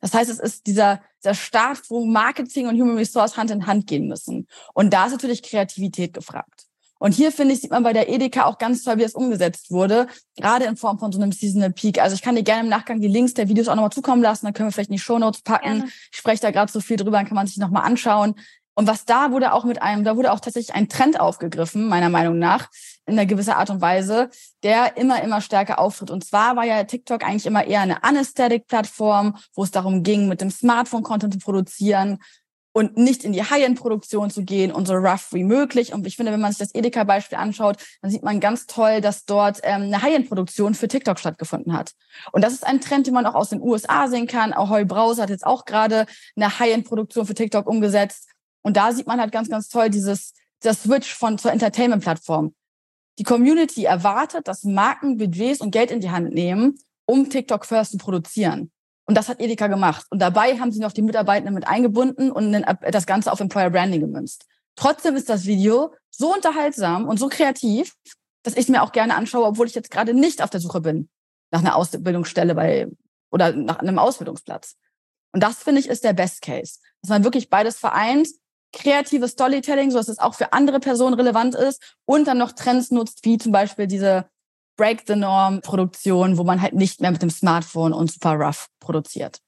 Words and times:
Das 0.00 0.12
heißt, 0.12 0.30
es 0.30 0.38
ist 0.38 0.66
dieser, 0.66 1.00
dieser 1.22 1.34
Start, 1.34 1.80
wo 1.88 2.04
Marketing 2.04 2.68
und 2.68 2.78
Human 2.80 2.96
Resource 2.96 3.36
Hand 3.36 3.50
in 3.50 3.66
Hand 3.66 3.86
gehen 3.86 4.06
müssen. 4.06 4.46
Und 4.74 4.92
da 4.92 5.06
ist 5.06 5.12
natürlich 5.12 5.42
Kreativität 5.42 6.12
gefragt. 6.12 6.66
Und 6.98 7.12
hier 7.12 7.32
finde 7.32 7.54
ich, 7.54 7.60
sieht 7.60 7.70
man 7.70 7.82
bei 7.82 7.92
der 7.92 8.08
Edeka 8.08 8.44
auch 8.44 8.58
ganz 8.58 8.82
toll, 8.82 8.98
wie 8.98 9.02
es 9.02 9.14
umgesetzt 9.14 9.70
wurde, 9.70 10.06
gerade 10.36 10.64
in 10.64 10.76
Form 10.76 10.98
von 10.98 11.12
so 11.12 11.20
einem 11.20 11.32
Seasonal 11.32 11.72
Peak. 11.72 12.00
Also 12.00 12.14
ich 12.14 12.22
kann 12.22 12.36
dir 12.36 12.42
gerne 12.42 12.62
im 12.62 12.68
Nachgang 12.68 13.00
die 13.00 13.08
Links 13.08 13.34
der 13.34 13.48
Videos 13.48 13.68
auch 13.68 13.74
nochmal 13.74 13.92
zukommen 13.92 14.22
lassen, 14.22 14.46
dann 14.46 14.54
können 14.54 14.68
wir 14.68 14.72
vielleicht 14.72 14.90
in 14.90 14.96
die 14.96 15.02
Show 15.02 15.18
Notes 15.18 15.42
packen. 15.42 15.78
Gerne. 15.78 15.90
Ich 16.12 16.18
spreche 16.18 16.40
da 16.40 16.50
gerade 16.50 16.70
so 16.70 16.80
viel 16.80 16.96
drüber, 16.96 17.18
dann 17.18 17.26
kann 17.26 17.34
man 17.34 17.46
sich 17.46 17.56
nochmal 17.56 17.84
anschauen. 17.84 18.34
Und 18.74 18.86
was 18.86 19.04
da 19.04 19.30
wurde 19.30 19.52
auch 19.52 19.64
mit 19.64 19.82
einem, 19.82 20.04
da 20.04 20.16
wurde 20.16 20.32
auch 20.32 20.40
tatsächlich 20.40 20.74
ein 20.74 20.88
Trend 20.88 21.20
aufgegriffen, 21.20 21.88
meiner 21.88 22.10
Meinung 22.10 22.38
nach, 22.38 22.68
in 23.06 23.14
einer 23.14 23.26
gewisser 23.26 23.56
Art 23.56 23.70
und 23.70 23.80
Weise, 23.80 24.30
der 24.62 24.96
immer, 24.96 25.22
immer 25.22 25.40
stärker 25.40 25.78
auftritt. 25.78 26.10
Und 26.10 26.24
zwar 26.24 26.56
war 26.56 26.64
ja 26.64 26.84
TikTok 26.84 27.24
eigentlich 27.24 27.46
immer 27.46 27.66
eher 27.66 27.80
eine 27.80 28.02
Anesthetic-Plattform, 28.02 29.36
wo 29.54 29.62
es 29.62 29.70
darum 29.70 30.02
ging, 30.02 30.28
mit 30.28 30.40
dem 30.40 30.50
Smartphone 30.50 31.02
Content 31.02 31.34
zu 31.34 31.38
produzieren 31.38 32.18
und 32.74 32.96
nicht 32.96 33.22
in 33.22 33.32
die 33.32 33.42
High-End-Produktion 33.42 34.30
zu 34.30 34.42
gehen 34.42 34.72
und 34.72 34.86
so 34.86 34.94
rough 34.94 35.32
wie 35.32 35.44
möglich. 35.44 35.92
Und 35.94 36.06
ich 36.06 36.16
finde, 36.16 36.32
wenn 36.32 36.40
man 36.40 36.50
sich 36.50 36.58
das 36.58 36.74
Edeka-Beispiel 36.74 37.38
anschaut, 37.38 37.76
dann 38.02 38.10
sieht 38.10 38.24
man 38.24 38.40
ganz 38.40 38.66
toll, 38.66 39.00
dass 39.00 39.24
dort 39.24 39.60
ähm, 39.62 39.82
eine 39.82 40.02
High-End-Produktion 40.02 40.74
für 40.74 40.88
TikTok 40.88 41.20
stattgefunden 41.20 41.72
hat. 41.72 41.92
Und 42.32 42.42
das 42.42 42.52
ist 42.52 42.66
ein 42.66 42.80
Trend, 42.80 43.06
den 43.06 43.14
man 43.14 43.26
auch 43.26 43.36
aus 43.36 43.50
den 43.50 43.62
USA 43.62 44.08
sehen 44.08 44.26
kann. 44.26 44.56
Heu 44.56 44.84
Browser 44.84 45.22
hat 45.22 45.30
jetzt 45.30 45.46
auch 45.46 45.66
gerade 45.66 46.06
eine 46.34 46.58
High-End-Produktion 46.58 47.26
für 47.26 47.34
TikTok 47.34 47.68
umgesetzt. 47.68 48.28
Und 48.62 48.76
da 48.76 48.92
sieht 48.92 49.06
man 49.06 49.20
halt 49.20 49.30
ganz, 49.30 49.48
ganz 49.48 49.68
toll 49.68 49.88
dieses, 49.88 50.32
das 50.60 50.82
Switch 50.82 51.14
von 51.14 51.38
zur 51.38 51.52
Entertainment-Plattform. 51.52 52.54
Die 53.18 53.24
Community 53.24 53.84
erwartet, 53.84 54.48
dass 54.48 54.64
Marken 54.64 55.16
Budgets 55.16 55.60
und 55.60 55.70
Geld 55.70 55.90
in 55.90 56.00
die 56.00 56.10
Hand 56.10 56.32
nehmen, 56.32 56.78
um 57.06 57.30
TikTok 57.30 57.64
First 57.64 57.92
zu 57.92 57.98
produzieren. 57.98 58.72
Und 59.06 59.16
das 59.16 59.28
hat 59.28 59.40
Edeka 59.40 59.66
gemacht. 59.66 60.06
Und 60.10 60.20
dabei 60.20 60.58
haben 60.58 60.72
sie 60.72 60.80
noch 60.80 60.92
die 60.92 61.02
Mitarbeitenden 61.02 61.54
mit 61.54 61.68
eingebunden 61.68 62.32
und 62.32 62.64
das 62.90 63.06
Ganze 63.06 63.30
auf 63.30 63.40
Employer 63.40 63.70
Branding 63.70 64.00
gemünzt. 64.00 64.46
Trotzdem 64.76 65.14
ist 65.14 65.28
das 65.28 65.44
Video 65.44 65.94
so 66.10 66.34
unterhaltsam 66.34 67.06
und 67.06 67.18
so 67.18 67.28
kreativ, 67.28 67.94
dass 68.42 68.54
ich 68.54 68.60
es 68.60 68.68
mir 68.68 68.82
auch 68.82 68.92
gerne 68.92 69.14
anschaue, 69.14 69.46
obwohl 69.46 69.66
ich 69.66 69.74
jetzt 69.74 69.90
gerade 69.90 70.14
nicht 70.14 70.42
auf 70.42 70.50
der 70.50 70.60
Suche 70.60 70.80
bin 70.80 71.08
nach 71.50 71.60
einer 71.60 71.76
Ausbildungsstelle 71.76 72.54
bei 72.54 72.88
oder 73.30 73.52
nach 73.52 73.78
einem 73.78 73.98
Ausbildungsplatz. 73.98 74.76
Und 75.32 75.42
das 75.42 75.62
finde 75.62 75.80
ich 75.80 75.88
ist 75.88 76.04
der 76.04 76.12
Best 76.12 76.42
Case, 76.42 76.78
dass 77.02 77.10
man 77.10 77.24
wirklich 77.24 77.50
beides 77.50 77.76
vereint, 77.76 78.28
kreatives 78.74 79.32
Storytelling, 79.32 79.90
so 79.90 79.98
dass 79.98 80.08
es 80.08 80.18
auch 80.18 80.34
für 80.34 80.52
andere 80.52 80.80
Personen 80.80 81.14
relevant 81.14 81.54
ist 81.54 81.96
und 82.04 82.26
dann 82.26 82.38
noch 82.38 82.52
Trends 82.52 82.90
nutzt, 82.90 83.24
wie 83.24 83.38
zum 83.38 83.52
Beispiel 83.52 83.86
diese 83.86 84.28
Break 84.76 85.04
the 85.06 85.16
Norm 85.16 85.60
Produktion, 85.60 86.36
wo 86.36 86.44
man 86.44 86.60
halt 86.60 86.74
nicht 86.74 87.00
mehr 87.00 87.10
mit 87.10 87.22
dem 87.22 87.30
Smartphone 87.30 87.92
und 87.92 88.10
super 88.10 88.34
rough 88.34 88.68
produziert. 88.80 89.38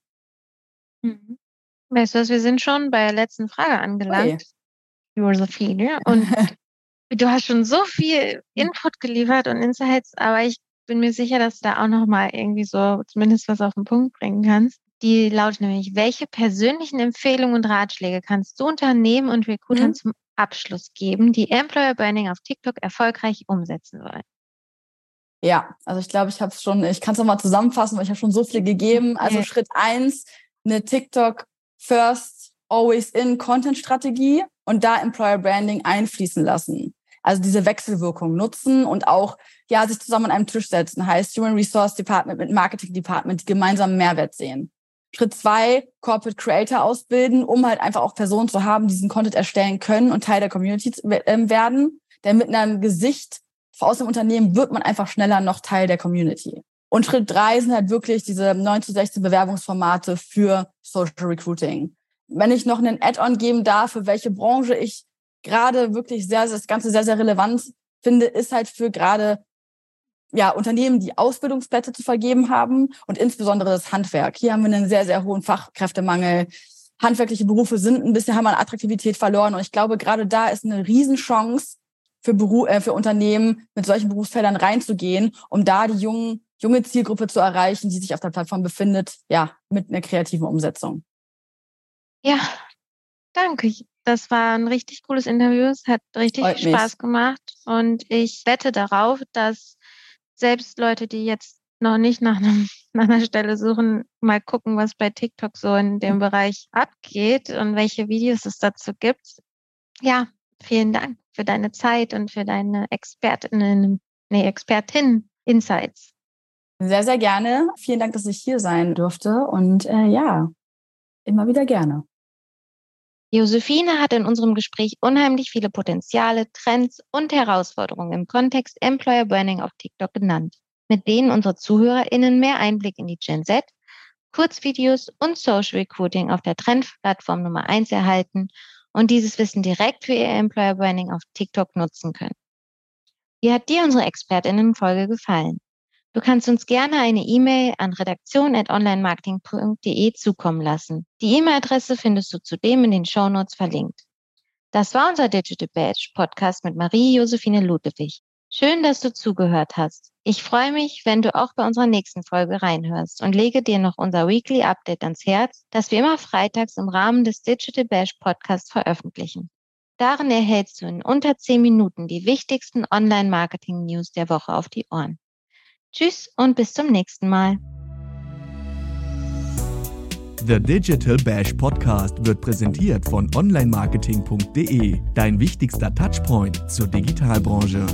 Mhm. 1.03 1.39
Weißt 1.91 2.15
du 2.15 2.21
was, 2.21 2.29
wir 2.29 2.41
sind 2.41 2.61
schon 2.61 2.91
bei 2.91 3.05
der 3.05 3.13
letzten 3.13 3.49
Frage 3.49 3.79
angelangt. 3.79 4.43
Okay. 4.43 4.45
Josephine. 5.17 5.99
Und 6.07 7.23
du 7.23 7.31
hast 7.31 7.45
schon 7.45 7.65
so 7.65 7.85
viel 7.85 8.43
Input 8.55 8.99
geliefert 9.01 9.47
und 9.47 9.63
Insights, 9.63 10.13
aber 10.17 10.43
ich 10.43 10.59
bin 10.87 10.99
mir 10.99 11.13
sicher, 11.13 11.39
dass 11.39 11.61
du 11.61 11.69
da 11.69 11.83
auch 11.83 11.89
noch 11.89 12.07
mal 12.07 12.31
irgendwie 12.33 12.65
so 12.65 13.03
zumindest 13.07 13.47
was 13.49 13.61
auf 13.61 13.75
den 13.75 13.85
Punkt 13.85 14.19
bringen 14.19 14.43
kannst. 14.43 14.81
Die 15.03 15.29
lautet 15.29 15.61
nämlich, 15.61 15.95
welche 15.95 16.27
persönlichen 16.27 17.01
Empfehlungen 17.01 17.55
und 17.55 17.67
Ratschläge 17.67 18.21
kannst 18.23 18.59
du 18.59 18.67
Unternehmen 18.67 19.29
und 19.29 19.47
Recruitern 19.47 19.89
mhm. 19.89 19.95
zum 19.95 20.13
Abschluss 20.37 20.93
geben, 20.95 21.33
die 21.33 21.51
Employer 21.51 21.95
Branding 21.95 22.29
auf 22.29 22.41
TikTok 22.41 22.77
erfolgreich 22.81 23.45
umsetzen 23.47 24.01
wollen? 24.01 24.23
Ja, 25.43 25.77
also 25.85 26.01
ich 26.01 26.09
glaube, 26.09 26.31
ich 26.31 26.41
habe 26.41 26.53
es 26.53 26.63
schon, 26.63 26.83
ich 26.85 27.01
kann 27.01 27.13
es 27.13 27.19
nochmal 27.19 27.39
zusammenfassen, 27.39 27.97
weil 27.97 28.05
ich 28.05 28.11
habe 28.11 28.19
schon 28.19 28.33
so 28.33 28.43
viel 28.45 28.63
gegeben. 28.63 29.17
Also 29.17 29.39
okay. 29.39 29.47
Schritt 29.47 29.69
eins, 29.75 30.25
eine 30.65 30.85
TikTok 30.85 31.47
First 31.79 32.53
Always 32.69 33.11
In 33.11 33.39
Content 33.39 33.79
Strategie 33.79 34.45
und 34.65 34.83
da 34.83 35.01
Employer 35.01 35.39
Branding 35.39 35.85
einfließen 35.85 36.45
lassen. 36.45 36.95
Also 37.23 37.43
diese 37.43 37.67
Wechselwirkung 37.67 38.35
nutzen 38.35 38.85
und 38.85 39.09
auch 39.09 39.37
ja 39.69 39.87
sich 39.87 39.99
zusammen 40.01 40.27
an 40.27 40.31
einem 40.31 40.47
Tisch 40.47 40.69
setzen, 40.69 41.07
heißt 41.07 41.37
Human 41.37 41.55
Resource 41.55 41.95
Department 41.95 42.39
mit 42.39 42.51
Marketing 42.51 42.93
Department, 42.93 43.43
die 43.43 43.47
gemeinsam 43.47 43.97
Mehrwert 43.97 44.35
sehen. 44.35 44.71
Schritt 45.17 45.33
zwei, 45.33 45.89
Corporate 46.03 46.37
Creator 46.37 46.83
ausbilden, 46.83 47.43
um 47.43 47.65
halt 47.65 47.81
einfach 47.81 48.03
auch 48.03 48.15
Personen 48.15 48.51
zu 48.51 48.65
haben, 48.65 48.87
die 48.87 48.95
diesen 48.95 49.09
Content 49.09 49.35
erstellen 49.35 49.79
können 49.79 50.13
und 50.13 50.25
Teil 50.25 50.41
der 50.41 50.51
Community 50.51 50.93
ähm, 51.05 51.49
werden. 51.49 52.01
Denn 52.25 52.37
mit 52.37 52.55
einem 52.55 52.83
Gesicht 52.83 53.41
aus 53.81 53.99
dem 53.99 54.07
Unternehmen 54.07 54.55
wird 54.55 54.73
man 54.73 54.83
einfach 54.83 55.09
schneller 55.09 55.41
noch 55.41 55.61
Teil 55.61 55.87
der 55.87 55.97
Community. 55.97 56.63
Und 56.91 57.07
Schritt 57.07 57.31
drei 57.31 57.59
sind 57.59 57.73
halt 57.73 57.89
wirklich 57.89 58.25
diese 58.25 58.55
9 58.55 58.83
zu 58.83 58.93
16 58.93 59.23
Bewerbungsformate 59.23 60.19
für 60.19 60.71
Social 60.83 61.15
Recruiting. 61.23 61.97
Wenn 62.29 62.51
ich 62.51 62.67
noch 62.67 62.79
einen 62.79 63.01
Add-on 63.01 63.39
geben 63.39 63.65
darf, 63.65 63.93
für 63.93 64.05
welche 64.05 64.31
Branche 64.31 64.75
ich 64.75 65.05
gerade 65.43 65.95
wirklich 65.95 66.29
sehr, 66.29 66.47
das 66.47 66.67
Ganze 66.67 66.91
sehr, 66.91 67.05
sehr 67.05 67.19
relevant 67.19 67.73
finde, 68.03 68.27
ist 68.27 68.53
halt 68.53 68.69
für 68.69 68.91
gerade 68.91 69.45
ja, 70.37 70.51
Unternehmen, 70.51 71.01
die 71.01 71.17
Ausbildungsplätze 71.17 71.93
zu 71.93 72.03
vergeben 72.03 72.51
haben 72.51 72.91
und 73.07 73.19
insbesondere 73.19 73.71
das 73.71 73.91
Handwerk. 73.91 74.37
Hier 74.37 74.53
haben 74.53 74.65
wir 74.65 74.75
einen 74.75 74.89
sehr, 74.89 75.07
sehr 75.07 75.25
hohen 75.25 75.43
Fachkräftemangel. 75.43 76.47
Handwerkliche 77.01 77.45
Berufe 77.45 77.79
sind 77.79 78.05
ein 78.05 78.13
bisschen, 78.13 78.37
haben 78.37 78.47
an 78.47 78.55
Attraktivität 78.55 79.17
verloren. 79.17 79.55
Und 79.55 79.61
ich 79.61 79.73
glaube, 79.73 79.97
gerade 79.97 80.27
da 80.27 80.49
ist 80.49 80.65
eine 80.65 80.87
Riesenchance 80.87 81.77
für, 82.23 82.35
Beru 82.35 82.67
äh, 82.67 82.81
für 82.81 82.93
Unternehmen, 82.93 83.67
mit 83.75 83.87
solchen 83.87 84.09
Berufsfeldern 84.09 84.57
reinzugehen, 84.57 85.35
um 85.49 85.65
da 85.65 85.87
die 85.87 85.99
jungen, 85.99 86.45
junge 86.59 86.83
Zielgruppe 86.83 87.29
zu 87.29 87.41
erreichen, 87.41 87.89
die 87.89 87.99
sich 87.99 88.13
auf 88.13 88.21
der 88.21 88.31
Plattform 88.31 88.63
befindet, 88.63 89.17
ja, 89.29 89.53
mit 89.71 89.89
einer 89.89 90.01
kreativen 90.01 90.47
Umsetzung. 90.47 91.03
Ja, 92.23 92.39
danke. 93.33 93.73
Das 94.05 94.31
war 94.31 94.55
ein 94.55 94.69
richtig 94.69 95.03
cooles 95.03 95.27
Interview. 95.27 95.65
Es 95.65 95.85
hat 95.87 96.01
richtig 96.17 96.45
Freut 96.45 96.61
Spaß 96.61 96.93
mich. 96.93 96.99
gemacht. 96.99 97.55
Und 97.65 98.05
ich 98.09 98.43
wette 98.47 98.71
darauf, 98.71 99.21
dass 99.33 99.76
selbst 100.39 100.79
Leute, 100.79 101.07
die 101.07 101.25
jetzt 101.25 101.61
noch 101.81 101.99
nicht 101.99 102.23
nach, 102.23 102.39
einem, 102.39 102.69
nach 102.93 103.05
einer 103.05 103.25
Stelle 103.25 103.57
suchen, 103.57 104.05
mal 104.21 104.41
gucken, 104.41 104.77
was 104.77 104.95
bei 104.95 105.11
TikTok 105.11 105.57
so 105.57 105.75
in 105.75 105.99
dem 105.99 106.19
Bereich 106.19 106.69
abgeht 106.73 107.51
und 107.51 107.77
welche 107.77 108.09
Videos 108.09 108.47
es 108.47 108.59
dazu 108.59 108.93
gibt. 108.99 109.41
Ja, 110.01 110.29
vielen 110.63 110.93
Dank 110.93 111.19
für 111.33 111.45
deine 111.45 111.73
Zeit 111.73 112.15
und 112.15 112.31
für 112.31 112.45
deine 112.45 112.87
Expertinnen, 112.91 114.01
nee, 114.31 114.47
Expertin 114.47 115.29
Insights. 115.45 116.13
Sehr, 116.79 117.03
sehr 117.03 117.19
gerne. 117.19 117.69
Vielen 117.79 118.01
Dank, 118.01 118.13
dass 118.13 118.27
ich 118.27 118.39
hier 118.39 118.59
sein 118.59 118.95
durfte 118.95 119.47
und 119.47 119.87
äh, 119.87 120.07
ja, 120.07 120.51
immer 121.25 121.47
wieder 121.47 121.65
gerne. 121.65 122.05
Josephine 123.33 124.01
hat 124.01 124.13
in 124.13 124.25
unserem 124.25 124.55
Gespräch 124.55 124.95
unheimlich 125.01 125.51
viele 125.51 125.69
Potenziale, 125.69 126.47
Trends 126.53 127.01
und 127.11 127.33
Herausforderungen 127.33 128.13
im 128.13 128.27
Kontext 128.27 128.79
Employer 128.81 129.25
Burning 129.25 129.61
auf 129.61 129.73
TikTok 129.79 130.15
genannt, 130.15 130.57
mit 130.89 131.09
denen 131.09 131.33
unsere 131.33 131.57
ZuhörerInnen 131.57 132.39
mehr 132.39 132.59
Einblick 132.59 132.99
in 132.99 133.09
die 133.09 133.19
Gen 133.19 133.45
Z, 133.45 133.65
Kurzvideos 134.33 135.09
und 135.19 135.39
Social 135.39 135.81
Recruiting 135.81 136.31
auf 136.31 136.41
der 136.43 136.55
Trendplattform 136.55 137.43
Nummer 137.43 137.69
1 137.69 137.91
erhalten 137.91 138.49
und 138.93 139.11
dieses 139.11 139.39
Wissen 139.39 139.63
direkt 139.63 140.05
für 140.05 140.13
ihr 140.13 140.29
Employer 140.29 140.77
Branding 140.77 141.11
auf 141.11 141.23
TikTok 141.35 141.75
nutzen 141.75 142.13
können. 142.13 142.35
Wie 143.43 143.53
hat 143.53 143.69
dir 143.69 143.83
unsere 143.83 144.05
ExpertInnen-Folge 144.05 145.09
gefallen? 145.09 145.59
Du 146.17 146.23
kannst 146.23 146.49
uns 146.49 146.65
gerne 146.65 146.99
eine 146.99 147.21
E-Mail 147.21 147.75
an 147.77 147.93
redaktion.onlinemarketing.de 147.93 150.15
zukommen 150.15 150.63
lassen. 150.63 151.05
Die 151.21 151.37
E-Mail-Adresse 151.37 151.99
findest 151.99 152.33
du 152.33 152.39
zudem 152.39 152.85
in 152.85 152.91
den 152.91 153.05
Shownotes 153.05 153.55
verlinkt. 153.55 154.01
Das 154.71 154.95
war 154.95 155.11
unser 155.11 155.29
Digital 155.29 155.69
Badge 155.75 156.13
Podcast 156.15 156.65
mit 156.65 156.75
Marie-Josephine 156.75 157.61
Ludewig. 157.61 158.23
Schön, 158.49 158.83
dass 158.83 159.01
du 159.01 159.13
zugehört 159.13 159.77
hast. 159.77 160.11
Ich 160.25 160.43
freue 160.43 160.73
mich, 160.73 161.03
wenn 161.05 161.21
du 161.21 161.35
auch 161.35 161.53
bei 161.55 161.67
unserer 161.67 161.87
nächsten 161.87 162.23
Folge 162.23 162.63
reinhörst 162.63 163.23
und 163.23 163.35
lege 163.35 163.63
dir 163.63 163.79
noch 163.79 163.99
unser 163.99 164.27
Weekly 164.27 164.63
Update 164.63 165.05
ans 165.05 165.27
Herz, 165.27 165.67
das 165.69 165.91
wir 165.91 165.99
immer 165.99 166.17
freitags 166.17 166.79
im 166.79 166.89
Rahmen 166.89 167.25
des 167.25 167.43
Digital 167.43 167.85
Bash 167.85 168.15
Podcasts 168.21 168.73
veröffentlichen. 168.73 169.51
Darin 169.99 170.31
erhältst 170.31 170.81
du 170.81 170.87
in 170.87 171.03
unter 171.03 171.37
10 171.37 171.61
Minuten 171.61 172.09
die 172.09 172.25
wichtigsten 172.25 172.87
Online-Marketing-News 172.91 174.13
der 174.13 174.31
Woche 174.31 174.55
auf 174.55 174.71
die 174.71 174.87
Ohren. 174.91 175.19
Tschüss 175.97 176.29
und 176.37 176.57
bis 176.57 176.75
zum 176.75 176.89
nächsten 176.89 177.27
Mal. 177.27 177.57
The 180.47 180.61
Digital 180.61 181.17
Bash 181.25 181.55
Podcast 181.55 182.15
wird 182.27 182.43
präsentiert 182.43 183.09
von 183.09 183.31
onlinemarketing.de, 183.35 185.01
dein 185.15 185.41
wichtigster 185.41 185.95
Touchpoint 185.95 186.71
zur 186.71 186.89
Digitalbranche. 186.89 187.87